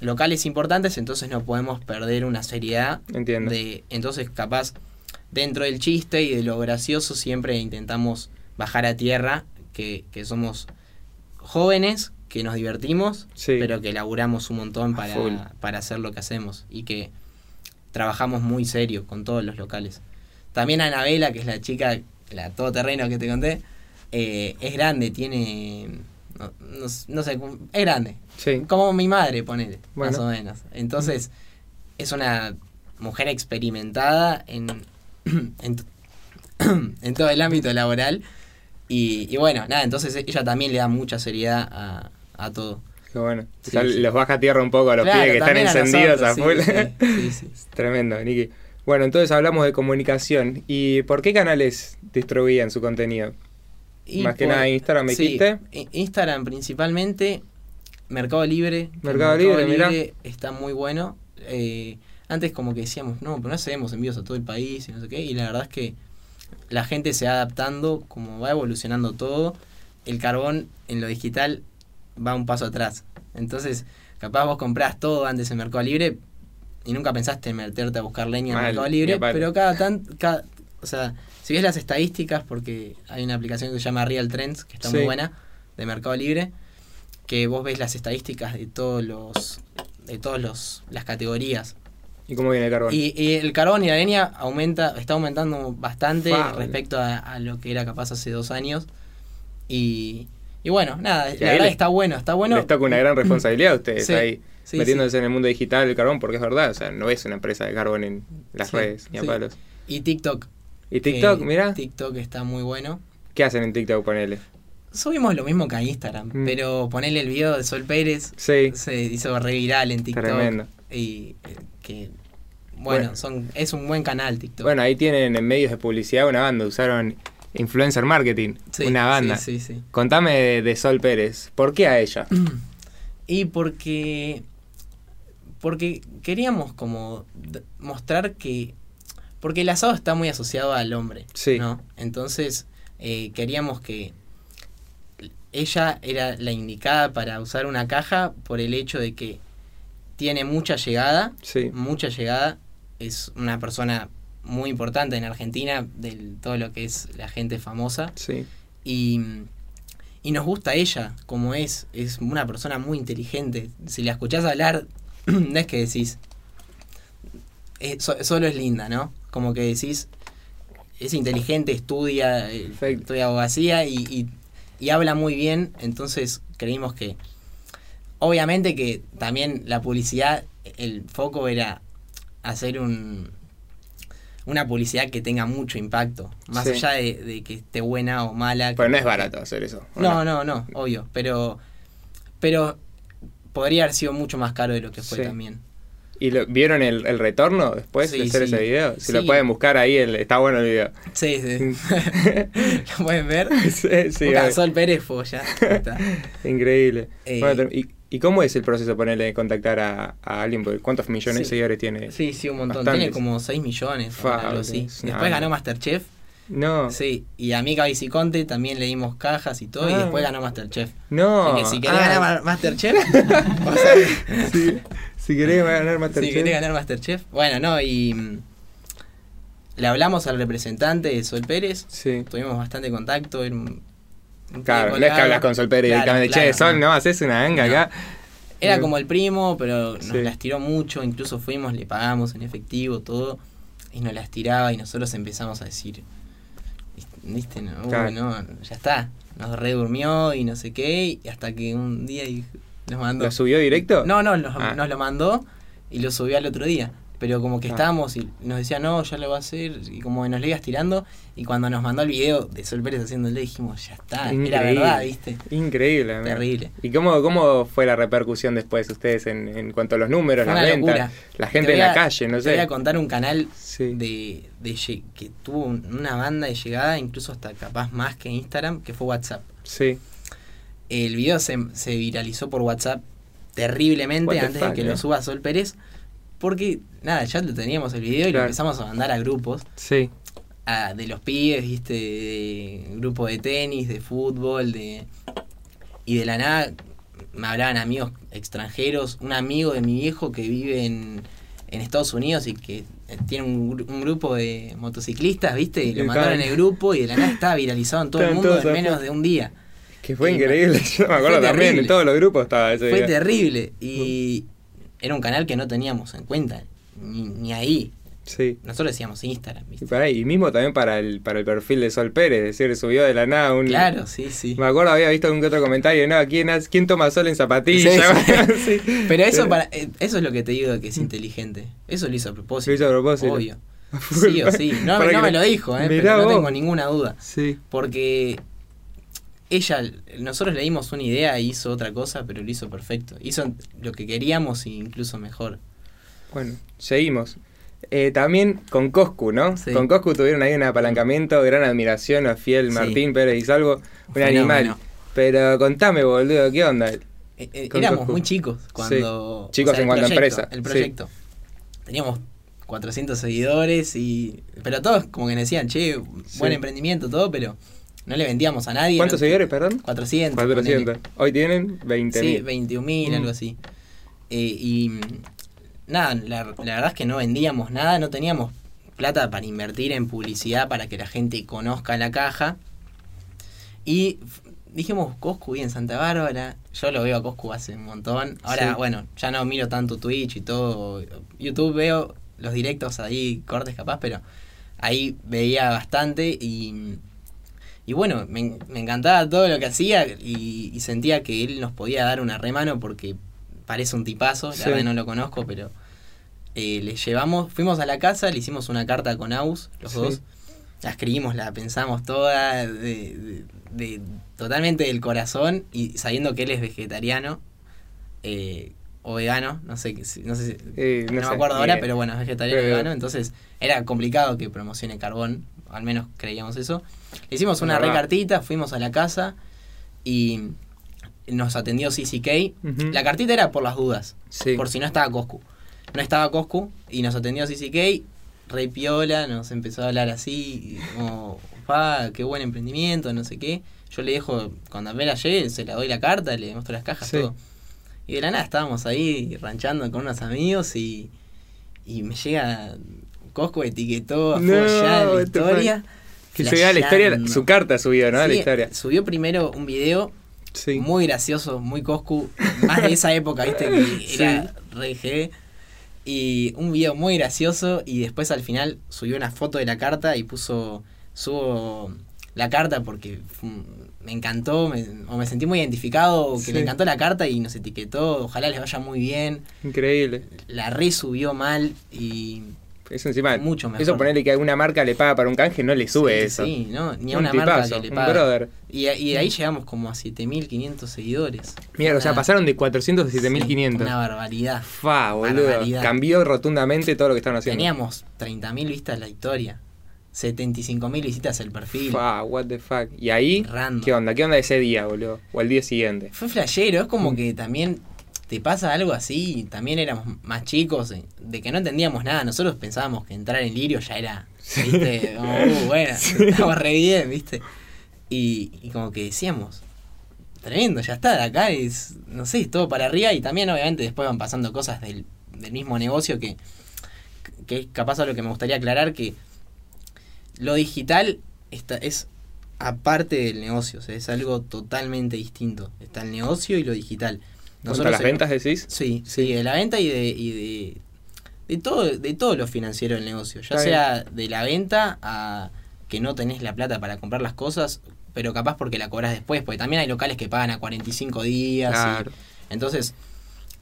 [0.00, 3.00] locales importantes, entonces no podemos perder una seriedad.
[3.14, 3.52] Entiendo.
[3.52, 4.74] De, entonces, capaz,
[5.30, 10.66] dentro del chiste y de lo gracioso, siempre intentamos bajar a tierra, que, que somos
[11.36, 13.56] jóvenes, que nos divertimos, Sí.
[13.60, 17.10] pero que laburamos un montón para, para hacer lo que hacemos y que
[17.92, 20.02] trabajamos muy serio con todos los locales.
[20.56, 23.60] También Anabela, que es la chica, la todoterreno que te conté,
[24.10, 25.88] eh, es grande, tiene...
[26.38, 27.38] No, no- no sé,
[27.74, 28.14] es grande.
[28.38, 28.62] Sí.
[28.66, 30.60] Como mi madre, ponele, más o menos.
[30.72, 31.30] Entonces,
[31.98, 32.56] es una
[32.98, 34.66] mujer experimentada en,
[37.02, 38.22] en, todo el ámbito laboral.
[38.88, 42.80] Y, y bueno, nada, entonces ella también le da mucha seriedad a, a todo.
[43.12, 43.44] Qué bueno.
[43.60, 44.00] Sí, Ya sí.
[44.00, 46.60] los baja tierra un poco a los Claro, pibes que están a encendidos a full.
[46.60, 47.64] sí, sí, sí, sí.
[47.74, 48.50] Tremendo, Niki.
[48.86, 50.62] Bueno, entonces hablamos de comunicación.
[50.68, 53.34] ¿Y por qué canales distribuían su contenido?
[54.06, 55.58] Y Más que nada Instagram, ¿me sí, dijiste?
[55.90, 57.42] Instagram principalmente,
[58.08, 58.90] Mercado Libre.
[59.02, 59.90] Mercado Libre, mirá.
[60.22, 61.18] está muy bueno.
[61.40, 64.92] Eh, antes como que decíamos, no, pero no hacemos envíos a todo el país y
[64.92, 65.20] no sé qué.
[65.20, 65.94] Y la verdad es que
[66.68, 69.56] la gente se va adaptando, como va evolucionando todo.
[70.04, 71.64] El carbón en lo digital
[72.24, 73.02] va un paso atrás.
[73.34, 73.84] Entonces,
[74.18, 76.18] capaz vos comprás todo antes en Mercado Libre
[76.86, 79.76] y nunca pensaste en meterte a buscar leña en Mal, Mercado ni Libre, pero cada
[79.76, 80.44] tan, cada,
[80.80, 84.64] o sea, si ves las estadísticas, porque hay una aplicación que se llama Real Trends,
[84.64, 84.96] que está Sí.
[84.96, 85.32] muy buena,
[85.76, 86.52] de Mercado Libre,
[87.26, 89.60] que vos ves las estadísticas de todos los,
[90.06, 91.74] de todos los, las categorías.
[92.28, 92.92] ¿Y cómo viene el carbón?
[92.94, 97.60] Y, y el carbón y la leña aumenta, está aumentando bastante respecto a, a lo
[97.60, 98.86] que era capaz hace dos años.
[99.68, 100.28] Y,
[100.66, 102.56] y bueno, nada, Y la verdad le- está bueno, está bueno.
[102.56, 105.86] Les toca una gran responsabilidad a ustedes Sí, ahí, sí, metiéndose en el mundo digital
[105.86, 108.72] del carbón, porque es verdad, o sea, no es una empresa de carbón en las
[108.72, 109.56] redes, ni a palos.
[109.86, 110.46] Y TikTok.
[110.90, 111.72] ¿Y TikTok, que mira?
[111.72, 112.98] TikTok está muy bueno.
[113.34, 114.38] ¿Qué hacen en TikTok, ponele?
[114.92, 116.44] Subimos lo mismo que a Instagram, Mm.
[116.46, 120.24] pero ponerle el video de Sol Pérez Sí, se hizo re viral en TikTok.
[120.24, 120.66] tremendo.
[120.90, 122.10] Y eh, que,
[122.78, 123.16] bueno, Bueno.
[123.16, 124.64] son es un buen canal TikTok.
[124.64, 127.14] Bueno, ahí tienen en medios de publicidad una banda, usaron
[127.58, 129.36] influencer marketing, Sí, una banda.
[129.36, 129.82] Sí, sí, sí.
[129.90, 132.26] Contame de, de Sol Pérez, ¿por qué a ella?
[133.26, 134.42] Y porque.
[135.60, 137.24] Porque queríamos como
[137.78, 138.74] mostrar que.
[139.40, 141.26] Porque el asado está muy asociado al hombre.
[141.34, 141.58] Sí.
[141.58, 141.82] ¿no?
[141.96, 142.66] Entonces,
[142.98, 144.12] eh, queríamos que.
[145.52, 149.40] Ella era la indicada para usar una caja por el hecho de que
[150.16, 151.32] tiene mucha llegada.
[151.42, 152.58] Sí, Mucha llegada.
[152.98, 154.08] Es una persona
[154.46, 158.12] muy importante en Argentina, de todo lo que es la gente famosa.
[158.14, 158.46] sí,
[158.84, 159.20] Y,
[160.22, 161.86] y nos gusta ella como es.
[161.92, 163.70] Es una persona muy inteligente.
[163.86, 164.86] Si la escuchás hablar,
[165.26, 166.18] no es que decís.
[167.80, 169.12] eh, so- solo es linda, ¿no?
[169.30, 170.08] Como que decís.
[170.98, 173.02] Es inteligente, estudia, eh, Perfecto.
[173.02, 174.26] estudia abogacía y, y,
[174.80, 175.72] y habla muy bien.
[175.80, 177.16] Entonces creímos que.
[178.18, 180.44] Obviamente que también la publicidad,
[180.78, 181.82] el foco era
[182.42, 183.30] hacer un,
[184.46, 186.30] una publicidad que tenga mucho impacto.
[186.48, 186.70] Más Sí.
[186.70, 188.72] allá de, de que esté buena o mala.
[188.76, 189.84] pero no es barato hacer eso.
[189.94, 191.08] ¿o No, no, no, obvio.
[191.12, 191.58] Pero,
[192.40, 192.78] pero
[193.52, 195.24] podría haber sido mucho más caro de lo que fue Sí.
[195.24, 195.60] también.
[196.18, 198.54] ¿Y lo- vieron el, el retorno después Sí, de hacer sí.
[198.54, 198.94] ese video?
[198.98, 200.90] Si lo pueden buscar ahí, el- está bueno el video.
[201.12, 201.58] Sí, sí.
[202.98, 203.48] ¿Lo pueden ver?
[203.70, 204.30] sí, sí.
[204.52, 205.42] Sol Pérez, pues ya.
[205.60, 205.98] está.
[206.44, 207.08] increíble.
[207.26, 210.62] Eh, Bueno, ¿y, y cómo es el proceso ponerle de contactar a, a alguien?
[210.64, 211.48] Porque ¿Cuántos millones de Sí.
[211.50, 212.10] seguidores tiene?
[212.12, 212.78] Sí, sí, un montón.
[212.84, 213.00] Bastantes.
[213.00, 214.84] Tiene como 6 millones o Fa, algo así.
[214.86, 216.04] es una Después ganó Masterchef.
[216.48, 219.98] No, Sí, y a Mica Viciconte también le dimos cajas y todo, y Ah.
[219.98, 220.90] después ganó Masterchef.
[221.10, 221.48] no.
[221.56, 222.94] Así que si querés Ah, ganar Ma- Masterchef,
[223.66, 224.78] o sea, sí,
[225.16, 226.30] si querés ganar Masterchef.
[226.30, 227.22] si querés ganar Masterchef.
[227.32, 228.38] Bueno, no, y mm,
[229.78, 232.24] le hablamos al representante de Sol Pérez, Sí.
[232.30, 233.40] tuvimos bastante contacto.
[233.40, 233.82] un
[234.64, 236.32] Claro, no es que hablas con Sol Pérez Claro, directamente.
[236.32, 237.72] claro, che, Sol, no, haces una ganga No.
[237.72, 237.90] acá.
[238.60, 238.82] Era No.
[238.82, 240.22] como el primo, pero nos Sí.
[240.22, 243.38] las tiró mucho, incluso fuimos, le pagamos en efectivo, todo,
[243.92, 246.02] y nos las tiraba y nosotros empezamos a decir,
[247.22, 248.10] viste, no, Claro.
[248.12, 252.24] no, ya está, nos redurmió y no sé qué, y hasta que un día
[252.90, 253.24] nos mandó...
[253.24, 254.04] ¿Lo subió directo?
[254.06, 254.74] No, no, nos, Ah.
[254.76, 255.44] nos lo mandó
[255.90, 256.92] y lo subió al otro día.
[257.18, 257.70] Pero como que Ah.
[257.70, 259.80] estábamos y nos decía, no, ya lo va a hacer.
[259.90, 261.06] Y como que nos lo ibas tirando.
[261.34, 264.48] Y cuando nos mandó el video de Sol Pérez haciéndole, dijimos, ya está, Increíble.
[264.48, 265.38] era verdad, ¿viste?
[265.50, 266.14] Increíble.
[266.14, 266.28] amigo.
[266.34, 266.70] Terrible.
[266.82, 270.62] ¿Y cómo, cómo fue la repercusión después ustedes en, en cuanto a los números, las
[270.62, 272.60] ventas, la Te gente en voy la calle, no Te voy sé?
[272.60, 273.94] a contar un canal Sí.
[273.94, 278.82] de, de que tuvo un- una banda de llegada, incluso hasta capaz más que Instagram,
[278.82, 279.42] que fue WhatsApp.
[279.62, 279.98] Sí.
[280.90, 283.02] El video se, se viralizó por WhatsApp
[283.54, 284.84] terriblemente What antes fuck, de que eh.
[284.84, 285.74] lo suba Sol Pérez.
[286.38, 288.38] Porque, nada, ya lo teníamos el video y Claro.
[288.38, 289.62] lo empezamos a mandar a grupos.
[289.76, 290.10] Sí.
[290.68, 295.04] a- de los pibes, viste, de grupo de tenis, de fútbol, de
[296.04, 296.72] y de la nada
[297.32, 301.22] me hablaban amigos extranjeros, un amigo de mi viejo que vive en,
[301.68, 302.82] en Estados Unidos y que
[303.28, 307.02] tiene un, un grupo de motociclistas, viste, y lo Y mandaron en el grupo y
[307.02, 309.52] de la nada estaba viralizado en todo el mundo en menos de un día.
[310.02, 310.80] Que fue increíble.
[310.98, 314.46] Yo me acuerdo también, en todos los grupos estaba ese Fue terrible y
[315.06, 316.62] era un canal que no teníamos en cuenta,
[317.00, 317.92] ni, ni ahí.
[318.24, 318.58] Sí.
[318.64, 319.86] Nosotros decíamos Instagram, Y, ¿viste?
[319.86, 323.04] para y mismo también para el, para el perfil de Sol Pérez, es decir, subió
[323.04, 323.66] de la nada un...
[323.66, 324.56] Claro, sí, sí.
[324.58, 326.16] Me acuerdo, había visto que otro comentario, ¿no?
[326.26, 327.94] ¿Quién, quién toma sol en zapatillas?
[328.26, 329.04] Sí, Sí.
[329.08, 331.68] Pero eso para eh, eso es lo que te digo que es inteligente.
[331.86, 332.72] Eso lo hizo a propósito.
[332.72, 333.32] Lo hizo a propósito.
[333.32, 333.56] Obvio.
[334.10, 334.72] Sí o sí.
[334.84, 336.34] No, no me lo dijo, eh, pero no vos.
[336.34, 337.14] tengo ninguna duda.
[337.20, 337.58] Sí.
[337.70, 338.40] Porque
[339.50, 339.82] ella,
[340.18, 343.16] nosotros le dimos una idea e hizo otra cosa, pero lo hizo perfecto.
[343.20, 345.58] Hizo lo que queríamos e incluso mejor.
[346.32, 347.36] Bueno, seguimos.
[347.90, 349.56] Eh, también con Coscu, ¿no?
[349.56, 349.72] Sí.
[349.72, 352.74] Con Coscu tuvieron ahí un apalancamiento, gran admiración a Fiel Sí.
[352.74, 353.76] Martín Pérez y Salvo,
[354.08, 354.54] un Fenómeno.
[354.54, 354.76] animal.
[355.14, 356.90] Pero contame, boludo, ¿qué onda?
[356.90, 357.00] Eh,
[357.38, 358.12] eh, éramos Coscu.
[358.12, 359.48] muy chicos cuando...
[359.52, 361.08] Chicos en cuanto a proyecto, empresa, El proyecto.
[361.84, 362.18] Teníamos
[362.66, 364.42] 400 seguidores y...
[364.62, 365.96] Pero todos como que decían, che,
[366.38, 367.56] buen emprendimiento, todo, pero
[368.06, 368.96] no le vendíamos a nadie.
[368.96, 369.78] ¿Cuántos no- seguidores, perdón?
[369.80, 370.36] 400.
[370.42, 370.98] 400.
[371.16, 372.38] Hoy tienen 20 ponele.
[372.38, 373.14] Sí, 21.000, Mm.
[373.14, 373.56] algo así.
[374.30, 374.90] Eh, y
[375.86, 378.52] nada, la, la verdad es que no vendíamos nada, no teníamos
[378.96, 382.56] plata para invertir en publicidad para que la gente conozca la caja.
[383.84, 384.18] Y
[384.72, 386.56] dijimos, Coscu y en Santa Bárbara.
[386.74, 388.38] Yo lo veo a Coscu hace un montón.
[388.42, 388.74] Ahora, Sí.
[388.76, 391.04] bueno, ya no miro tanto Twitch y todo.
[391.38, 394.20] YouTube veo los directos ahí, cortes capaz, pero
[394.78, 396.98] ahí veía bastante y,
[397.86, 401.72] y bueno, me, me encantaba todo lo que hacía y, y sentía que él nos
[401.72, 403.14] podía dar una remano porque
[403.64, 404.64] parece un tipazo, la Sí.
[404.70, 405.70] verdad no lo conozco, pero
[406.54, 409.98] eh, le llevamos, fuimos a la casa, le hicimos una carta con Aus, los Sí.
[409.98, 410.20] dos,
[410.82, 414.00] la escribimos, la pensamos toda, de, de- de-
[414.36, 417.40] totalmente del corazón y sabiendo que él es vegetariano
[418.22, 418.72] eh,
[419.02, 419.94] o vegano, no sé,
[420.24, 421.80] no sé, si- Eh, no, sé, me acuerdo ahora, bien.
[421.80, 426.06] pero bueno, es vegetariano y Pero- vegano, entonces era complicado que promocione carbón, al menos
[426.16, 426.82] creíamos eso.
[427.30, 429.34] Le hicimos una recartita, fuimos a la casa
[430.04, 430.50] y
[431.26, 432.54] nos atendió CCK.
[432.62, 432.90] Ujú.
[432.92, 434.54] La cartita era por las dudas, Sí.
[434.56, 435.40] por si no estaba Coscu.
[435.94, 438.02] No estaba Coscu y nos atendió CCK,
[438.48, 443.62] re piola, nos empezó a hablar así, como, pa, qué buen emprendimiento, no sé qué.
[443.90, 447.08] Yo le dejo, cuando apenas llegue, se la doy la carta, le muestro las cajas,
[447.08, 447.16] Sí.
[447.18, 447.34] todo.
[448.06, 451.10] Y de la nada estábamos ahí ranchando con unos amigos y,
[451.84, 452.76] y me llega
[453.36, 455.84] Cosco etiquetó a No, ya la the historia.
[456.32, 458.16] Que subía la historia, su carta subió, ¿no?
[458.18, 458.72] la Sí, historia.
[458.72, 460.10] Subió primero un video
[460.54, 460.80] Sí.
[460.80, 462.30] muy gracioso, muy Coscu,
[462.66, 465.30] más de esa época, viste, que era re G.
[466.06, 470.16] Y un video muy gracioso y después al final subió una foto de la carta
[470.16, 470.82] y puso,
[471.12, 471.92] subo
[472.34, 473.18] la carta porque
[474.02, 476.52] me encantó, me- o me sentí muy identificado, que Sí.
[476.54, 479.42] le encantó la carta y nos etiquetó, ojalá les vaya muy bien.
[479.62, 480.22] Increíble.
[480.48, 482.42] La resubió mal y
[482.90, 483.36] Eso encima.
[483.38, 483.82] Mucho mejor.
[483.82, 486.44] Eso ponerle que alguna marca le paga para un canje, no le sube Sí, eso.
[486.44, 488.12] Sí, no, ni a Un una marca que le un paga.
[488.12, 488.48] brother.
[488.68, 491.54] Y, y de ahí llegamos como a 7500 seguidores.
[491.78, 493.82] Mira, o sea, pasaron de 400 a sí, 7500.
[493.86, 494.62] Una barbaridad.
[494.62, 495.44] Fa, boludo.
[495.46, 495.82] Barbaridad.
[495.82, 497.56] Cambió rotundamente todo lo que estaban haciendo.
[497.58, 499.60] Teníamos 30.000 vistas la historia.
[500.14, 501.92] 75.000 visitas el perfil.
[501.92, 502.88] Fa, what the fuck.
[502.98, 503.84] Y ahí, Random.
[503.84, 504.14] ¿qué onda?
[504.14, 505.20] ¿Qué onda ese día, boludo?
[505.32, 506.08] O el día siguiente.
[506.12, 506.88] Fue flashero, es Mm.
[506.88, 507.80] como que también
[508.26, 512.56] te pasa algo así, también éramos más chicos, eh, de que no entendíamos nada, nosotros
[512.56, 517.40] pensábamos que entrar en Lirio ya era, viste, como, uh, bueno, estamos re bien, viste,
[518.08, 519.62] y, y como que decíamos,
[520.42, 523.82] tremendo, ya está, de acá es, no sé, es todo para arriba, y también obviamente
[523.82, 525.04] después van pasando cosas del,
[525.38, 526.36] del mismo negocio que,
[527.46, 529.14] que es capaz a lo que me gustaría aclarar, que
[530.38, 531.20] lo digital
[531.50, 532.08] está, es
[532.58, 535.70] aparte del negocio, o sea, es algo totalmente distinto.
[535.80, 537.20] Está el negocio y lo digital.
[537.64, 538.66] ¿Contra las en- ventas decís?
[538.68, 540.76] Sí, sí, de la venta y de, y de,
[541.48, 543.40] de todo, de todo lo financiero del negocio.
[543.40, 545.50] Ya Está sea de la venta a
[545.88, 547.80] que no tenés la plata para comprar las cosas,
[548.14, 551.72] pero capaz porque la cobras después, porque también hay locales que pagan a 45 días.
[551.72, 552.12] y- Claro.
[552.50, 552.94] entonces,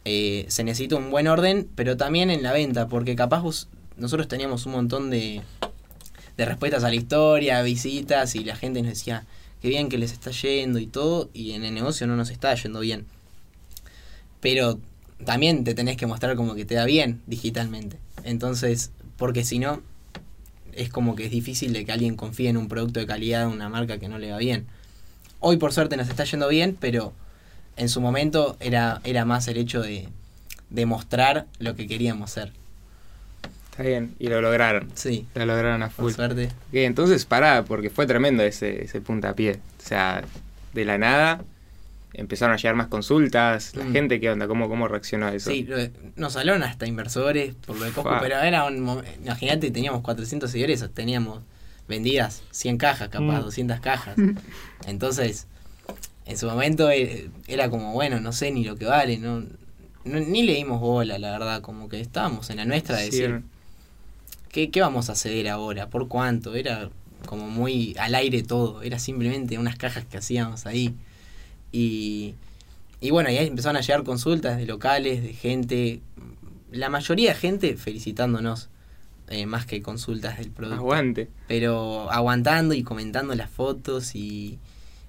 [0.05, 4.29] eh, se necesita un buen orden, pero también en la venta, porque capaz vos- nosotros
[4.29, 5.41] teníamos un montón de,
[6.37, 9.25] de respuestas a la historia, visitas, y la gente nos decía,
[9.63, 12.55] qué bien que les está yendo y todo, y en el negocio no nos está
[12.55, 13.07] yendo bien.
[14.45, 14.79] Pero
[15.25, 17.97] también te tenés que mostrar como que te da bien digitalmente.
[18.25, 19.81] Entonces, porque si no,
[20.75, 23.71] es como que es difícil de que alguien confíe en un producto de calidad una
[23.71, 24.67] marca que no le va bien.
[25.41, 27.15] Hoy por suerte nos está yendo bien, pero
[27.79, 30.09] en su momento era, era más el hecho de,
[30.69, 32.53] de mostrar lo que queríamos hacer.
[33.71, 34.15] Está bien.
[34.19, 34.91] Y lo lograron.
[34.95, 36.13] Sí, Lo lograron a por full.
[36.13, 36.47] suerte.
[36.69, 39.53] Ok, entonces pará, porque fue tremendo ese, ese puntapié.
[39.83, 40.23] O sea,
[40.75, 41.43] de la nada
[42.15, 43.75] empezaron a llegar más consultas.
[43.77, 43.93] La Mm.
[43.93, 44.47] gente, ¿qué onda?
[44.49, 45.51] ¿Cómo, cómo reaccionó a eso?
[45.51, 45.69] Sí,
[46.17, 48.21] nos hablaron hasta inversores por lo de Costco, Fa.
[48.21, 51.43] pero era un imagínate, teníamos 400 seguidores, teníamos
[51.89, 53.43] vendidas 100 cajas, capaz, Mm.
[53.45, 54.17] 200 cajas.
[54.87, 55.47] Entonces,
[56.27, 59.41] en su momento eh, era como, bueno, no sé ni lo que vale, no,
[60.05, 63.19] no- ni le dimos bola, la verdad, como que estábamos en la nuestra de Sí,
[63.21, 63.43] decir,
[64.51, 65.89] ¿qué, ¿qué vamos a ceder ahora?
[65.89, 66.55] ¿Por cuánto?
[66.55, 66.89] Era
[67.27, 70.95] como muy al aire todo, era simplemente unas cajas que hacíamos ahí.
[71.77, 72.35] Y,
[73.01, 76.01] y bueno, y ahí empezaron a llegar consultas de locales, de gente,
[76.71, 78.69] la mayoría de gente felicitándonos,
[79.29, 80.81] eh, más que consultas del producto.
[80.81, 81.29] Aguante.
[81.49, 84.59] Pero aguantando y comentando las fotos y,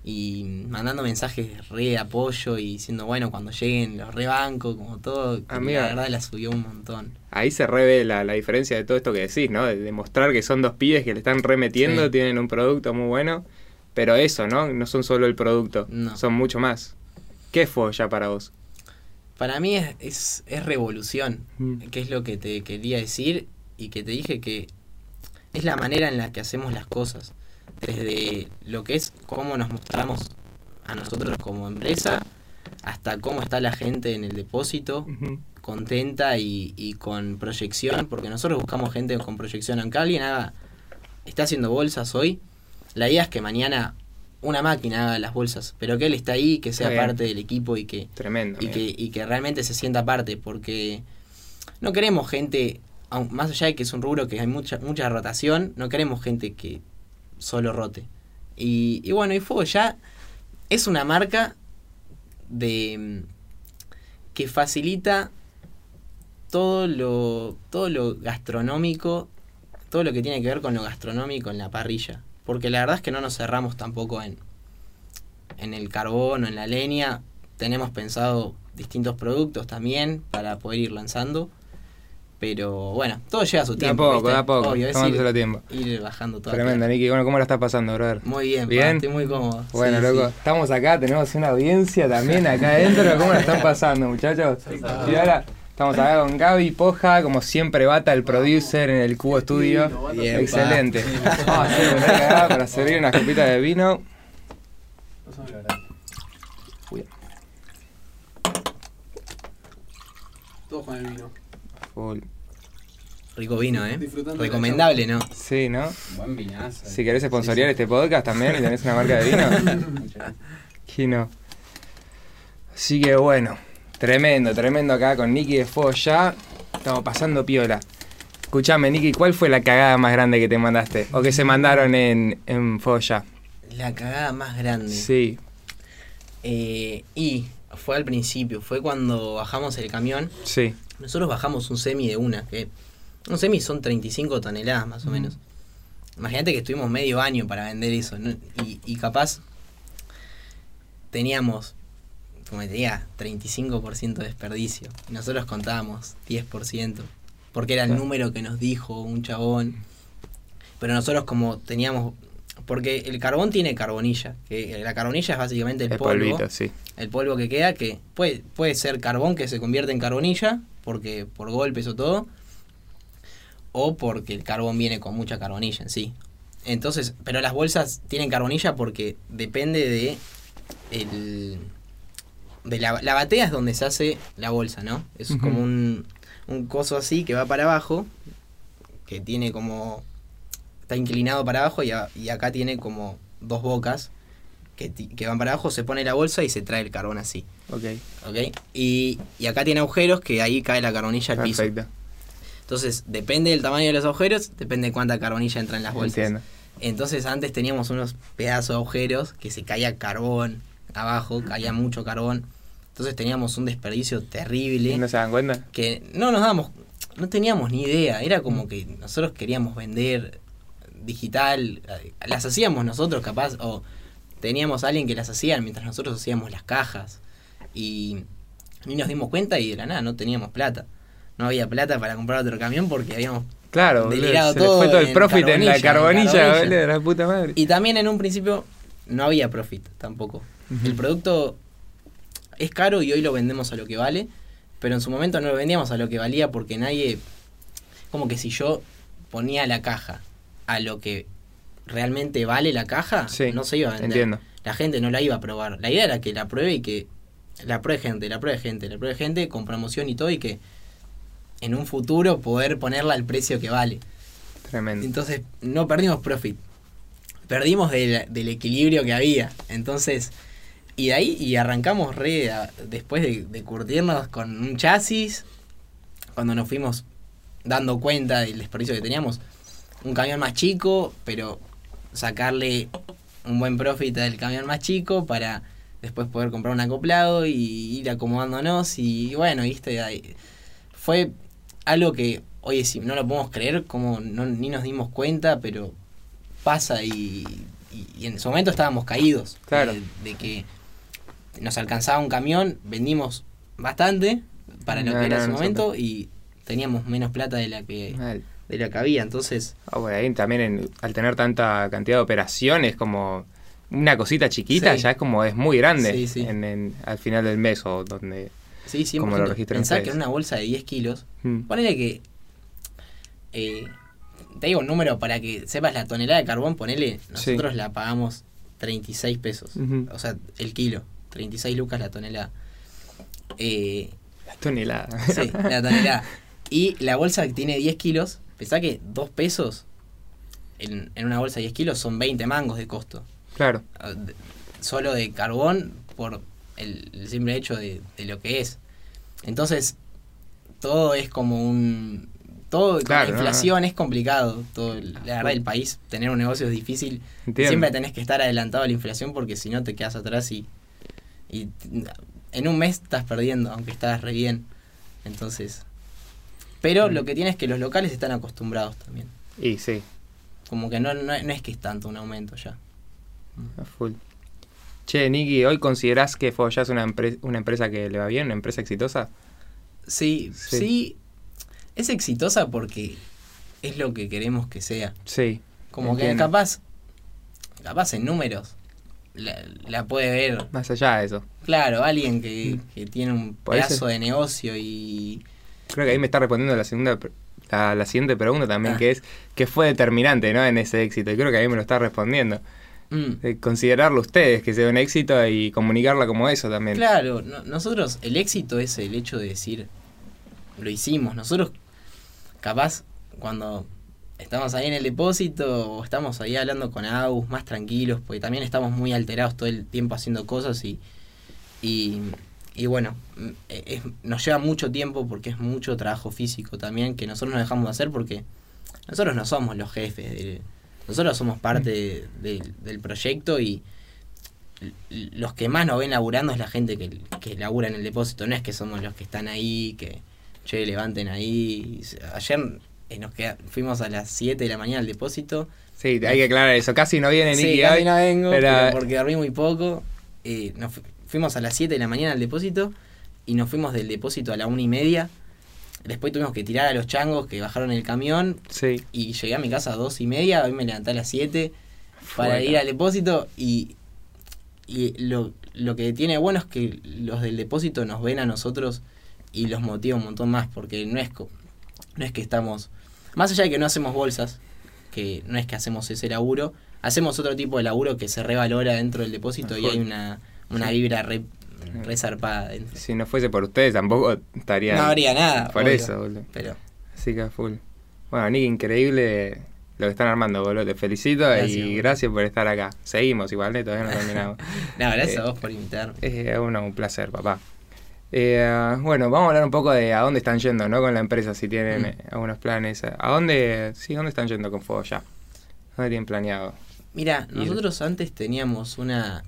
[0.04, 5.46] y mandando mensajes re de apoyo y diciendo, bueno, cuando lleguen los rebanco, como todo,
[5.46, 5.82] que Amiga.
[5.82, 7.12] la verdad la subió un montón.
[7.30, 9.66] Ahí se revé la, la diferencia de todo esto que decís, ¿no?
[9.66, 12.12] De demostrar que son dos pibes que le están remetiendo, Sí.
[12.12, 13.46] tienen un producto muy bueno.
[13.96, 14.72] Pero eso, ¿no?
[14.72, 16.16] No son solo el producto, No.
[16.16, 16.96] son mucho más.
[17.52, 18.52] ¿Qué fue ya para vos?
[19.38, 21.78] Para mí es, es, es revolución, Mm.
[21.90, 24.68] que es lo que te quería decir y que te dije que
[25.54, 27.34] es la manera en la que hacemos las cosas.
[27.82, 30.30] Desde lo que es cómo nos mostramos
[30.86, 32.22] a nosotros como empresa,
[32.84, 35.06] hasta cómo está la gente en el depósito,
[35.62, 39.80] contenta y, y con proyección, porque nosotros buscamos gente con proyección.
[39.80, 40.54] Aunque alguien haga,
[41.26, 42.40] está haciendo bolsas hoy,
[42.96, 43.94] la idea es que mañana
[44.42, 47.02] una máquina haga las bolsas, pero que él está ahí, que sea bien.
[47.02, 48.60] parte del equipo y que, Tremendo.
[48.62, 51.04] y que, y que realmente se sienta parte, porque
[51.82, 52.80] no queremos gente,
[53.30, 56.54] más allá de que es un rubro que hay mucha, mucha rotación, no queremos gente
[56.54, 56.82] que
[57.38, 58.06] solo rote.
[58.56, 59.98] Y, y bueno, y Fuego ya
[60.70, 61.56] es una marca
[62.50, 63.24] de
[64.34, 65.32] que facilita
[66.52, 69.28] todo lo, todo lo gastronómico,
[69.90, 72.22] todo lo que tiene que ver con lo gastronómico en la parrilla.
[72.46, 74.38] Porque la verdad es que no nos cerramos tampoco en,
[75.58, 77.22] en el carbón o en la leña.
[77.58, 81.50] Tenemos pensado distintos productos también para poder ir lanzando.
[82.38, 84.04] Pero bueno, todo lleva su Da tiempo.
[84.04, 84.32] poco, ¿viste?
[84.34, 84.70] da poco.
[84.70, 85.62] Obvio, es Tomándoselo ir, tiempo.
[85.72, 86.54] ir bajando todo.
[86.54, 87.08] Tremendo, Nicky.
[87.10, 88.20] Bueno, ¿cómo la estás pasando, brother?
[88.26, 88.96] Muy bien, pa, Bien.
[88.98, 89.64] estoy muy cómodo.
[89.72, 90.34] Bueno, Sí, loco, sí.
[90.38, 93.18] estamos acá, tenemos una audiencia también acá adentro.
[93.18, 94.60] ¿Cómo la están pasando, muchachos?
[95.10, 95.46] Y ahora
[95.76, 99.90] estamos acá con Gaby Poja, como siempre, Bata, el producer en el Cubo Studio.
[100.14, 100.42] Bien, pa.
[100.42, 101.04] Excelente.
[101.46, 104.02] Vamos a hacer un break acá para servir unas copitas de vino.
[110.70, 111.30] Todos con el vino.
[111.94, 112.20] Full.
[113.36, 114.00] Rico vino, ¿eh?
[114.38, 115.20] Recomendable, ¿no?
[115.34, 115.92] Sí, ¿no?
[116.16, 116.86] Buen vinazo.
[116.86, 119.44] Si querés sponsorear este podcast también y tenés una marca de vino,
[120.88, 121.30] aquí no.
[122.74, 123.58] Así que bueno,
[124.00, 126.36] tremendo, tremendo acá con Nicky de Fuego ya.
[126.74, 127.80] Estamos pasando piola.
[128.42, 131.08] Escuchame, Nicky, ¿cuál fue la cagada más grande que te mandaste?
[131.12, 133.26] O que se mandaron en, en Fuego ya.
[133.72, 134.90] La cagada más grande.
[134.94, 135.38] Sí.
[136.44, 140.30] Eh, y fue al principio, fue cuando bajamos el camión.
[140.44, 140.74] Sí.
[141.00, 142.70] Nosotros bajamos un semi de una, que
[143.30, 145.14] Un semi son 35 toneladas más o Mm.
[145.14, 145.38] menos.
[146.18, 148.18] Imagínate que estuvimos medio año para vender eso.
[148.18, 148.30] ¿no?
[148.64, 149.40] Y, y capaz
[151.12, 151.75] teníamos,
[152.64, 154.90] diga, 35% de desperdicio.
[155.10, 157.02] Y nosotros contábamos 10%.
[157.52, 158.04] Porque era el Claro.
[158.04, 159.76] número que nos dijo un chabón.
[160.80, 162.14] Pero nosotros como teníamos...
[162.66, 164.36] Porque el carbón tiene carbonilla.
[164.50, 166.72] Que la carbonilla es básicamente el, El polvo polvito, sí.
[166.98, 171.26] el polvo que queda, que puede, puede ser carbón que se convierte en carbonilla, porque
[171.26, 172.28] por golpes o todo,
[173.72, 176.14] o porque el carbón viene con mucha carbonilla en sí.
[176.66, 180.18] Entonces, pero las bolsas tienen carbonilla porque depende de
[180.92, 181.60] el
[182.66, 185.04] de la, la batea es donde se hace la bolsa, ¿no?
[185.18, 186.06] Es como un,
[186.48, 188.06] un coso así que va para abajo,
[189.08, 190.04] que tiene como
[190.82, 194.12] está inclinado para abajo y, a- y acá tiene como dos bocas
[194.76, 194.92] que,
[195.28, 197.46] van para abajo, se pone la bolsa y se trae el carbón así.
[197.72, 197.84] Ok,
[198.28, 198.56] ¿Ok?
[198.74, 201.64] Y, y acá tiene agujeros que ahí cae la carbonilla al piso.
[201.64, 201.90] perfecto.
[202.62, 206.18] Entonces, depende del tamaño de los agujeros, depende de cuánta carbonilla entra en las bolsas.
[206.18, 206.42] Entiendo.
[206.82, 210.62] Entonces, antes teníamos unos pedazos de agujeros que se caía carbón
[210.94, 212.44] abajo, caía mucho carbón.
[212.96, 215.66] Entonces, teníamos un desperdicio terrible ¿No se dan cuenta?
[215.74, 216.72] que no nos damos,
[217.18, 218.22] no teníamos ni idea.
[218.22, 220.40] Era como que nosotros queríamos vender
[221.04, 223.84] digital, eh, las hacíamos nosotros capaz, o
[224.40, 227.20] teníamos a alguien que las hacía mientras nosotros hacíamos las cajas.
[227.74, 228.24] Y
[228.86, 230.86] ni nos dimos cuenta y de la nada no teníamos plata.
[231.38, 233.44] No había plata para comprar otro camión porque habíamos...
[233.72, 237.52] Claro, Delirado se todo fue todo el profit en la carbonilla, de la puta madre.
[237.56, 238.64] Y también en un principio
[239.06, 240.42] no había profit tampoco.
[240.86, 241.58] El producto
[242.60, 244.28] es caro y hoy lo vendemos a lo que vale,
[244.80, 247.18] pero en su momento no lo vendíamos a lo que valía porque nadie,
[248.12, 248.82] como que si yo
[249.32, 250.22] ponía la caja
[250.68, 251.26] a lo que
[251.88, 254.06] realmente vale la caja, Sí, no se iba a vender.
[254.06, 254.40] entiendo.
[254.64, 255.80] La gente no la iba a probar.
[255.80, 257.08] La idea era que la pruebe y que
[257.66, 260.60] la pruebe gente, la pruebe gente, la pruebe gente con promoción y todo y que
[261.62, 264.00] en un futuro poder ponerla al precio que vale.
[264.72, 265.06] Tremendo.
[265.06, 266.58] Entonces no perdimos profit.
[267.48, 269.52] Perdimos del, del equilibrio que había.
[269.70, 270.32] Entonces,
[270.96, 275.46] y de ahí y arrancamos re a- después de, de curtirnos con un chasis.
[276.34, 277.06] Cuando nos fuimos
[277.64, 279.40] dando cuenta del desperdicio que teníamos.
[280.04, 281.60] Un camión más chico, pero
[282.14, 282.90] sacarle
[283.46, 285.64] un buen profit al camión más chico para
[286.02, 287.54] después poder comprar un acoplado y
[288.00, 289.00] ir acomodándonos.
[289.00, 290.36] Y bueno, viste, ahí-
[290.94, 291.32] fue
[291.86, 295.92] algo que oye sí, no lo podemos creer, como no, ni nos dimos cuenta, pero
[296.64, 297.46] pasa y,
[297.94, 299.58] y- y en su momento estábamos caídos.
[299.66, 299.94] Claro.
[299.94, 300.66] De, de que
[301.62, 303.44] nos alcanzaba un camión, vendimos
[303.78, 304.42] bastante
[304.86, 305.60] para lo No, que era no, ese nosotros.
[305.78, 306.30] momento y
[306.64, 308.44] teníamos menos plata de la que, Mal.
[308.70, 309.22] de la que había.
[309.22, 313.46] Entonces, Ah, bueno, ahí también en- al tener tanta cantidad de operaciones, como
[313.92, 315.04] una cosita chiquita, Sí.
[315.04, 316.42] ya es como es muy grande Sí, sí.
[316.42, 318.50] En, en- al final del mes o donde...
[318.86, 321.62] sí, sí, Como lo registran pensar que en una bolsa de 10 kilos, Mm.
[321.62, 322.22] ponele que...
[323.54, 323.86] eh,
[324.60, 328.44] te digo un número para que sepas la tonelada de carbón, ponele, nosotros la pagamos
[328.78, 329.76] 36 pesos.
[329.76, 330.08] Ujú.
[330.12, 331.04] O sea, el kilo,
[331.36, 332.50] 36 lucas la tonelada.
[333.58, 334.10] Eh,
[334.48, 335.08] La tonelada.
[335.28, 336.24] sí, la tonelada.
[336.70, 339.86] Y la bolsa que tiene 10 kilos, pensá que 2 pesos
[340.80, 343.24] en, en una bolsa de 10 kilos son 20 mangos de costo.
[343.56, 343.84] claro.
[344.00, 344.14] Ah,
[344.82, 346.42] Solo de carbón por
[346.78, 348.78] el, el simple hecho de, de lo que es.
[349.44, 349.96] Entonces,
[350.80, 352.30] todo es como un...
[352.70, 354.64] Todo, con la no, inflación es complicado.
[354.76, 354.94] Todo,
[355.26, 357.22] la verdad, el país, tener un negocio es difícil.
[357.48, 357.70] Entiendo.
[357.70, 360.66] Siempre tenés que estar adelantado a la inflación porque si no te quedas atrás y,
[361.50, 361.70] y
[362.52, 364.66] en un mes estás perdiendo, aunque estás re bien.
[365.26, 365.84] Entonces,
[366.82, 367.14] pero Mm.
[367.14, 369.28] lo que tiene es que los locales están acostumbrados también.
[369.60, 370.02] Y sí,
[370.70, 372.78] Como que no, no, no es que es tanto un aumento ya.
[373.78, 374.14] a full.
[375.06, 378.46] Che, Nicky, ¿hoy considerás que Foya es una, empre- una empresa que le va bien,
[378.48, 379.30] una empresa exitosa?
[380.08, 380.78] Sí, Sí.
[380.80, 381.18] sí,
[381.96, 383.16] es exitosa porque
[383.84, 385.14] es lo que queremos que sea.
[385.26, 385.62] Sí.
[385.92, 386.44] Como que entiendo.
[386.46, 386.80] capaz,
[387.84, 388.74] capaz en números,
[389.36, 389.58] la,
[389.88, 391.44] la puede ver, Más allá de eso.
[391.66, 392.94] claro, alguien que, Mm.
[392.94, 395.44] que tiene un pedazo de negocio y
[395.94, 397.20] Creo que ahí me está respondiendo la segunda
[397.72, 398.98] la, la siguiente pregunta también, Ah.
[398.98, 399.24] que es
[399.56, 400.64] ¿qué fue determinante ¿no?
[400.66, 401.32] en ese éxito?
[401.32, 402.60] Y creo que ahí me lo está respondiendo.
[403.12, 406.98] Mm, Eh, considerarlo ustedes que sea un éxito y comunicarla como eso también.
[406.98, 409.88] Claro, no- nosotros, el éxito es el hecho de decir,
[410.80, 411.36] lo hicimos.
[411.36, 411.72] Nosotros,
[412.62, 413.04] capaz,
[413.40, 413.86] cuando
[414.40, 418.64] estamos ahí en el depósito o estamos ahí hablando con Agus, más tranquilos, porque también
[418.64, 421.00] estamos muy alterados todo el tiempo haciendo cosas y,
[421.82, 422.20] y,
[422.76, 427.28] y bueno, mm, es- nos lleva mucho tiempo porque es mucho trabajo físico también que
[427.28, 428.44] nosotros no dejamos de hacer porque
[429.08, 430.62] nosotros no somos los jefes,
[431.08, 433.84] nosotros somos parte de- de- del proyecto y
[435.10, 437.10] los que más nos ven laburando es la gente que,
[437.40, 440.20] que labura en el depósito, no es que somos los que están ahí, que
[440.66, 442.02] che, levanten ahí.
[442.34, 442.80] Ayer
[443.10, 445.68] eh, nos queda- fuimos a las 7 de la mañana al depósito.
[445.98, 446.94] Sí, hay que aclarar eso.
[446.94, 448.06] Casi no viene Sí, Nicky casi hoy.
[448.06, 450.04] no vengo, pero- pero porque dormí muy poco.
[450.44, 452.94] Eh, nos fu- fuimos a las 7 de la mañana al depósito
[453.46, 455.30] y nos fuimos del depósito a la una y media.
[456.04, 459.04] Después tuvimos que tirar a los changos que bajaron el camión Sí.
[459.12, 460.64] y llegué a mi casa a dos y media.
[460.64, 461.72] Hoy me levanté a las 7
[462.36, 463.96] para ir al depósito y,
[464.88, 469.02] y lo, lo que tiene bueno es que los del depósito nos ven a nosotros
[469.52, 471.30] y los motiva un montón más porque no es,
[472.16, 472.90] no es que estamos...
[473.36, 474.60] Más allá de que no hacemos bolsas,
[475.12, 478.94] que no es que hacemos ese laburo, hacemos otro tipo de laburo que se revalora
[478.94, 480.40] dentro del depósito y hay una,
[480.70, 480.94] una Sí.
[481.02, 481.42] vibra re,
[482.04, 482.96] re zarpada dentro.
[482.98, 484.96] Si no fuese por ustedes, tampoco estaría.
[484.96, 485.68] No habría nada.
[485.70, 486.44] Por obvio, eso, boludo.
[486.54, 486.76] Pero
[487.14, 487.74] Así que full.
[488.32, 489.62] Bueno, Nicky, increíble
[489.98, 490.86] lo que están armando, boludo.
[490.86, 491.98] Te felicito Gracias, y boludo.
[491.98, 492.90] gracias por estar acá.
[493.04, 493.84] Seguimos igual, ¿eh?
[493.84, 494.58] todavía no terminamos.
[494.58, 496.16] no, gracias Eh, a vos por invitarme.
[496.22, 497.60] Es uno, un placer, papá.
[498.32, 501.00] Eh, bueno, vamos a hablar un poco de a dónde están yendo, ¿no?
[501.02, 502.06] Con la empresa, si tienen Mm.
[502.06, 503.02] eh, algunos planes.
[503.04, 505.24] ¿A dónde, sí, dónde están yendo con Fuego ya?
[505.96, 506.74] ¿Dónde tienen planeado?
[507.14, 509.44] Mira, nosotros antes teníamos una,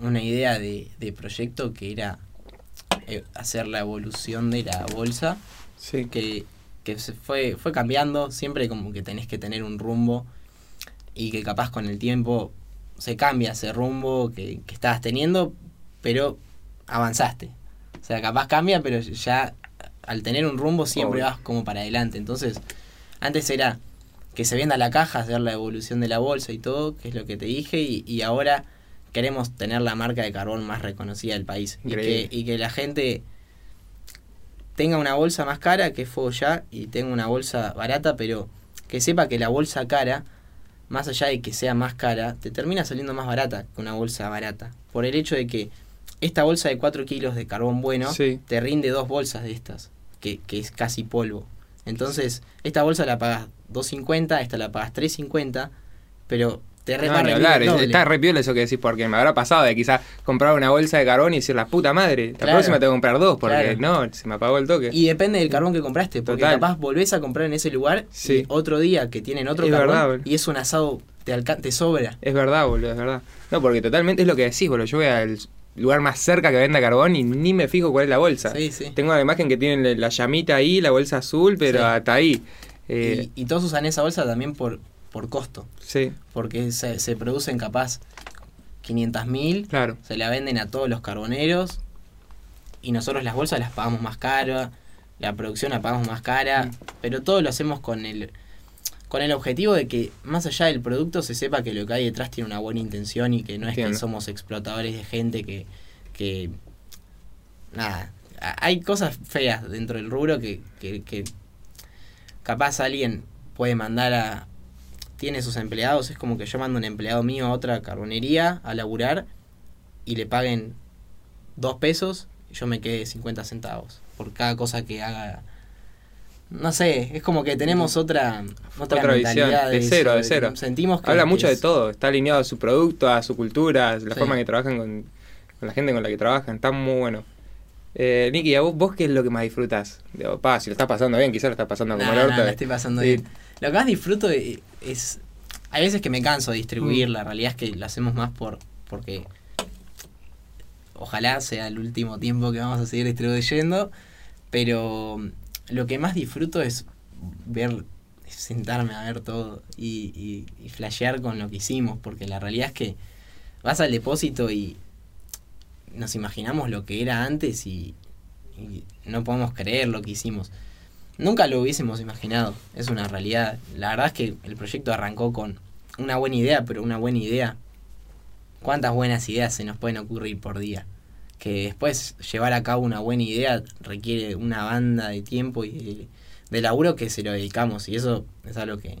[0.00, 2.18] una idea de, de proyecto que era
[3.06, 5.36] eh, hacer la evolución de la bolsa,
[5.78, 6.06] Sí.
[6.06, 6.44] que,
[6.82, 10.26] que se fue, fue cambiando, siempre como que tenés que tener un rumbo
[11.14, 12.52] y que capaz con el tiempo
[12.98, 15.52] se cambia ese rumbo que, que estabas teniendo,
[16.02, 16.36] pero
[16.90, 17.50] avanzaste.
[18.00, 19.54] O sea, capaz cambia, pero ya
[20.02, 21.30] al tener un rumbo siempre Obvio.
[21.32, 22.18] vas como para adelante.
[22.18, 22.60] Entonces,
[23.20, 23.78] antes era
[24.34, 27.14] que se venda la caja, hacer la evolución de la bolsa y todo, que es
[27.14, 28.64] lo que te dije, y, y ahora
[29.12, 31.78] queremos tener la marca de carbón más reconocida del país.
[31.84, 32.28] Y Increíble.
[32.28, 33.22] que, y que la gente
[34.76, 38.48] tenga una bolsa más cara, que es Fuego Ya, y tenga una bolsa barata, pero
[38.88, 40.24] que sepa que la bolsa cara,
[40.88, 44.28] más allá de que sea más cara, te termina saliendo más barata que una bolsa
[44.28, 44.70] barata.
[44.92, 45.70] Por el hecho de que
[46.20, 48.40] esta bolsa de 4 kilos de carbón bueno Sí.
[48.46, 49.90] te rinde dos bolsas de estas,
[50.20, 51.46] que, que es casi polvo.
[51.86, 55.70] Entonces, esta bolsa la pagas 2.50, esta la pagas 3.50,
[56.26, 59.16] pero te No, repara ni hablar, es- está re piola eso que decís, porque me
[59.16, 62.38] habrá pasado de quizás comprar una bolsa de carbón y decir la puta madre, la
[62.38, 62.52] Claro.
[62.54, 64.04] próxima tengo que comprar dos, porque Claro.
[64.06, 64.90] no, se me apagó el toque.
[64.92, 66.58] Y depende del carbón que compraste, porque Total.
[66.60, 68.40] capaz volvés a comprar en ese lugar Sí.
[68.40, 71.72] y otro día que tienen otro Es carbón verdad, y es un asado, te, te
[71.72, 72.16] sobra.
[72.22, 73.22] Es verdad, boludo, es verdad.
[73.50, 74.86] No, porque totalmente es lo que decís, boludo.
[74.86, 75.38] Yo voy al
[75.76, 78.52] lugar más cerca que venda carbón y ni me fijo cuál es la bolsa.
[78.54, 78.90] Sí, sí.
[78.94, 81.84] Tengo la imagen que tiene la llamita ahí, la bolsa azul, pero Sí.
[81.84, 82.42] hasta ahí.
[82.88, 84.80] Eh, Y, y todos usan esa bolsa también por,
[85.12, 88.00] por costo, Sí, porque se, se producen capaz
[88.86, 89.96] 500.000, claro.
[90.02, 91.80] se la venden a todos los carboneros
[92.82, 94.72] y nosotros las bolsas las pagamos más cara,
[95.18, 96.70] la producción la pagamos más cara, Mm.
[97.02, 98.32] pero todo lo hacemos con el
[99.10, 102.04] con el objetivo de que más allá del producto se sepa que lo que hay
[102.04, 103.92] detrás tiene una buena intención y que no es Entiendo.
[103.92, 105.66] que somos explotadores de gente que,
[106.12, 106.48] que
[107.74, 111.24] nada, hay cosas feas dentro del rubro que, que, que
[112.44, 113.24] capaz alguien
[113.56, 114.46] puede mandar a
[115.16, 118.74] tiene sus empleados, es como que yo mando un empleado mío a otra carbonería a
[118.74, 119.26] laburar
[120.04, 120.74] y le paguen
[121.56, 125.42] dos pesos y yo me quede 50 centavos por cada cosa que haga.
[126.50, 128.42] No sé, es como que tenemos otra,
[128.78, 130.56] otra, Otra visión, de eso, cero, de cero.
[130.56, 133.98] Sentimos que Habla mucho de todo, está alineado a su producto, a su cultura, a
[133.98, 134.18] la Sí.
[134.18, 135.04] forma que trabajan con,
[135.60, 137.22] con la gente con la que trabajan, está muy bueno.
[137.94, 140.00] Eh, Nicky, ¿a vos, vos qué es lo que más disfrutas?
[140.12, 142.36] Digo, pa, si lo estás pasando bien, quizás lo estás pasando como no, orto.
[142.36, 143.08] la estoy pasando Sí.
[143.08, 143.24] bien.
[143.60, 145.20] Lo que más disfruto e- es.
[145.70, 147.12] Hay veces que me canso de distribuir, Mm.
[147.12, 149.22] la realidad es que lo hacemos más por porque
[150.94, 153.90] ojalá sea el último tiempo que vamos a seguir distribuyendo,
[154.50, 155.20] pero
[155.70, 156.86] lo que más disfruto es
[157.46, 157.84] ver,
[158.26, 162.68] sentarme a ver todo y, y, y flashear con lo que hicimos, porque la realidad
[162.68, 162.96] es que
[163.62, 164.76] vas al depósito y
[165.94, 167.94] nos imaginamos lo que era antes y,
[168.56, 170.50] y no podemos creer lo que hicimos.
[171.18, 173.58] Nunca lo hubiésemos imaginado, es una realidad.
[173.76, 175.58] La verdad es que el proyecto arrancó con
[175.98, 177.56] una buena idea, pero una buena idea.
[178.62, 180.86] ¿Cuántas buenas ideas se nos pueden ocurrir por día?
[181.40, 186.08] Que después llevar a cabo una buena idea requiere una banda de tiempo y de,
[186.50, 187.88] de laburo que se lo dedicamos.
[187.88, 188.98] Y eso es algo que,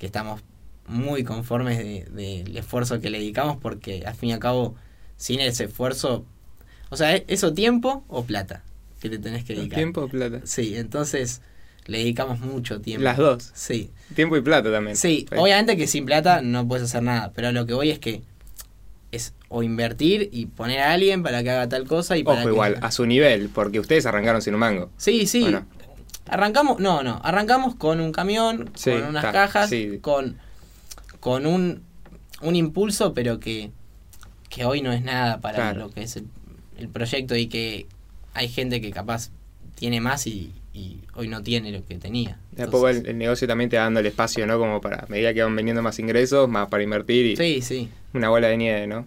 [0.00, 0.40] que estamos
[0.88, 4.74] muy conformes del de, del esfuerzo que le dedicamos porque al fin y al cabo,
[5.16, 6.24] sin ese esfuerzo,
[6.90, 8.64] o sea, ¿es eso tiempo o plata
[9.00, 9.76] que le tenés que dedicar?
[9.78, 10.40] ¿Tiempo o plata?
[10.44, 11.42] Sí, entonces
[11.86, 13.04] le dedicamos mucho tiempo.
[13.04, 13.50] Las dos.
[13.54, 14.96] Sí, Tiempo y plata también.
[14.96, 17.98] sí, Pues, obviamente que sin plata no puedes hacer nada, pero lo que voy es
[17.98, 18.22] que
[19.48, 22.52] o invertir y poner a alguien para que haga tal cosa y para Ojo que-
[22.54, 24.90] igual, a su nivel, porque ustedes arrancaron sin un mango.
[24.96, 25.54] Sí, sí.
[26.28, 29.98] Arrancamos, no, no, arrancamos con un camión, Sí, con unas cajas, sí.
[30.00, 30.36] con,
[31.20, 31.82] con un,
[32.42, 33.70] un impulso, pero que,
[34.48, 35.78] que hoy no es nada para Claro.
[35.80, 36.26] lo que es el,
[36.78, 37.86] el proyecto y que
[38.34, 39.30] hay gente que capaz
[39.76, 42.40] tiene más y, y hoy no tiene lo que tenía.
[42.50, 44.58] De a poco el, el negocio también te va dando el espacio, ¿no?
[44.58, 47.88] Como para, a medida que van vendiendo más ingresos, más para invertir y Sí, sí.
[48.14, 49.06] una bola de nieve, ¿no?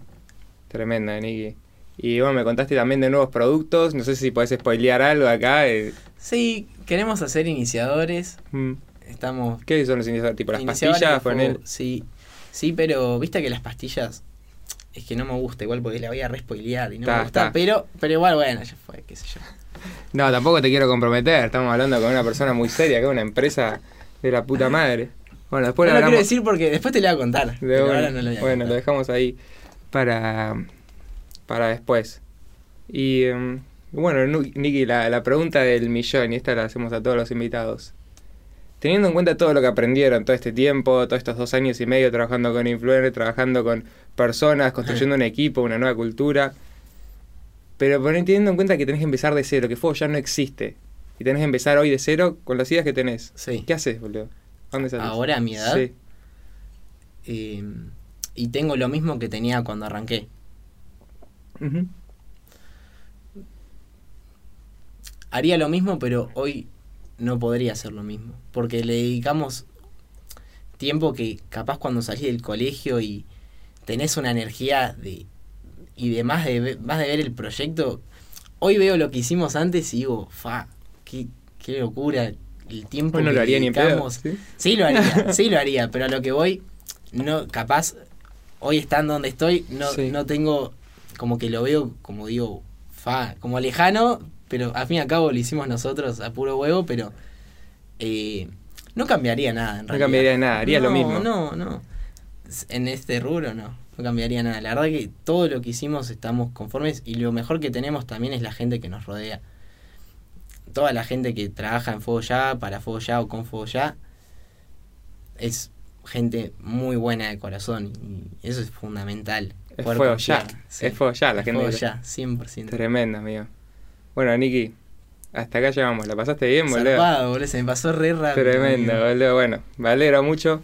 [0.70, 1.56] Tremenda, Nicky.
[1.98, 5.68] Y bueno, me contaste también de nuevos productos, no sé si podés spoilear algo acá.
[5.68, 8.38] eh, Sí, queremos hacer iniciadores.
[8.52, 8.74] mm.
[9.10, 10.38] Estamos ¿Qué son los iniciadores?
[10.38, 12.04] Tipo las Iniciadores pastillas, Sí,
[12.52, 14.24] sí, pero viste que las pastillas
[14.94, 17.24] es que no me gusta igual porque la voy a respoilear y no Ta, me
[17.24, 17.52] gusta, ta.
[17.52, 19.42] pero pero igual bueno, ya fue, qué sé yo.
[20.14, 23.22] No, tampoco te quiero comprometer, estamos hablando con una persona muy seria, que es una
[23.22, 23.80] empresa
[24.22, 25.10] de la puta madre.
[25.50, 27.48] Bueno, después no lo quiero decir porque después te lo voy a contar.
[27.60, 29.36] de pero ahora no lo voy a bueno, lo dejamos ahí
[29.92, 30.66] para,
[31.46, 32.22] para después.
[32.88, 33.62] Y em,
[33.92, 34.26] bueno,
[34.56, 37.94] Nicky, la, la pregunta del millón, y esta la hacemos a todos los invitados.
[38.80, 41.86] Teniendo en cuenta todo lo que aprendieron todo este tiempo, todos estos dos años y
[41.86, 43.84] medio trabajando con influencers, trabajando con
[44.16, 46.54] personas, construyendo un equipo, una nueva cultura,
[47.78, 50.76] pero teniendo en cuenta que tenés que empezar de cero, que Fuego ya no existe,
[51.20, 53.34] y tenés que empezar hoy de cero con las ideas que tenés.
[53.36, 53.64] Sí.
[53.68, 54.30] ¿Qué haces, boludo?
[54.70, 55.06] ¿A ¿Dónde salís?
[55.06, 55.94] Ahora a mi edad Sí.
[57.26, 57.64] eh,
[58.36, 60.28] y tengo lo mismo que tenía cuando arranqué.
[65.32, 66.68] Haría lo mismo, pero hoy
[67.18, 69.66] no podría hacer lo mismo, porque le dedicamos
[70.78, 73.26] tiempo que capaz cuando salís del colegio y
[73.86, 75.26] tenés una energía de
[75.96, 78.02] y de más de, más de ver el proyecto,
[78.60, 80.70] hoy veo lo que hicimos antes y digo, fa,
[81.04, 81.28] qué,
[81.58, 82.32] qué locura
[82.70, 83.86] el tiempo Hoy no que lo haría ni en pedo.
[83.88, 84.14] dedicamos.
[84.24, 84.38] ¿sí?
[84.56, 86.64] Sí lo haría, sí lo haría, pero a lo que voy,
[87.12, 87.96] no, capaz,
[88.60, 90.12] hoy estando donde estoy, no, Sí.
[90.12, 90.74] no tengo,
[91.18, 95.32] como que lo veo, como digo, fa, como lejano, pero al fin y al cabo
[95.32, 97.12] lo hicimos nosotros a puro huevo, pero
[98.00, 98.48] eh,
[98.96, 100.06] no cambiaría nada en No realidad.
[100.06, 101.20] cambiaría nada, haría lo No, mismo.
[101.20, 101.82] No, no,
[102.70, 104.60] en este rubro no, no cambiaría nada.
[104.62, 108.34] La verdad que todo lo que hicimos estamos conformes y lo mejor que tenemos también
[108.34, 109.40] es la gente que nos rodea.
[110.74, 113.96] Toda la gente que trabaja en Fuego Ya, para Fuego Ya o con Fuego Ya,
[115.38, 115.72] es
[116.06, 117.92] gente muy buena de corazón
[118.42, 119.54] y eso es fundamental.
[119.78, 120.86] Es fuego confiar, ya, sí.
[120.88, 121.62] es fuego ya la Es gente.
[121.62, 122.70] Fuego Ya, 100%.
[122.70, 123.46] Tremendo, amigo.
[124.16, 124.74] Bueno, Nicky,
[125.32, 126.08] hasta acá llegamos.
[126.08, 126.86] ¿La pasaste bien, boludo?
[126.98, 128.34] Zarpado, boludo, se me pasó re rápido.
[128.50, 129.08] Tremendo, amigo.
[129.08, 129.34] boludo.
[129.36, 130.62] Bueno, me alegro mucho.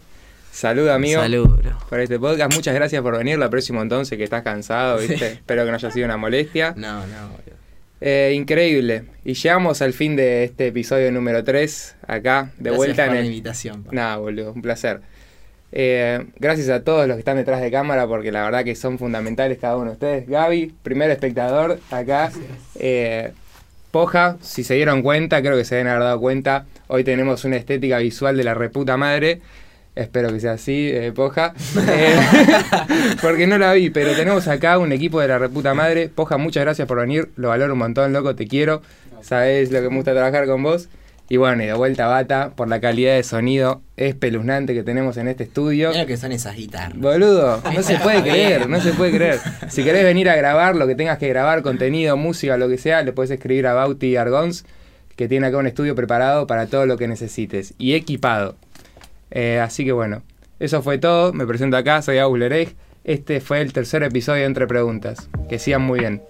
[0.52, 1.20] Salud, amigo.
[1.20, 1.78] Salud, bro.
[1.88, 2.54] Por este podcast.
[2.54, 3.38] Muchas gracias por venir.
[3.38, 5.18] La próxima entonces que estás cansado, ¿viste?
[5.18, 5.24] Sí.
[5.24, 6.72] Espero que no haya sido una molestia.
[6.76, 7.56] No, no, boludo.
[8.00, 9.04] Eh, increíble.
[9.24, 13.14] Y llegamos al fin de este episodio número 3, acá, de Gracias vuelta por en
[13.14, 13.26] la el...
[13.26, 13.84] invitación.
[13.84, 13.92] pa.
[13.92, 15.00] Nada, boludo, un placer.
[15.72, 18.98] Eh, gracias a todos los que están detrás de cámara porque la verdad que son
[18.98, 20.28] fundamentales cada uno de ustedes.
[20.28, 22.30] Gaby, primer espectador acá.
[22.76, 23.32] Eh,
[23.90, 27.56] Poja, si se dieron cuenta, creo que se deben haber dado cuenta, hoy tenemos una
[27.56, 29.40] estética visual de la reputa madre.
[29.94, 31.54] Espero que sea así, eh, Poja.
[31.88, 32.14] Eh,
[33.22, 36.10] porque no la vi, pero tenemos acá un equipo de la reputa madre.
[36.10, 37.30] Poja, muchas gracias por venir.
[37.36, 38.82] Lo valoro un montón, loco, te quiero.
[39.22, 40.90] Sabes lo que me gusta trabajar con vos.
[41.28, 45.26] Y bueno, y de vuelta bata por la calidad de sonido espeluznante que tenemos en
[45.26, 45.88] este estudio.
[45.88, 46.96] Mira lo que son esas guitarras.
[46.96, 49.40] Boludo, no se puede creer, no se puede creer.
[49.68, 53.02] Si querés venir a grabar lo que tengas que grabar, contenido, música, lo que sea,
[53.02, 54.64] le puedes escribir a Bauti Argons,
[55.16, 58.54] que tiene acá un estudio preparado para todo lo que necesites y equipado.
[59.32, 60.22] Eh, así que bueno,
[60.60, 61.32] eso fue todo.
[61.32, 62.40] Me presento acá, soy Agus.
[63.02, 65.28] Este fue el tercer episodio de Entre Preguntas.
[65.48, 66.22] Que sigan muy bien.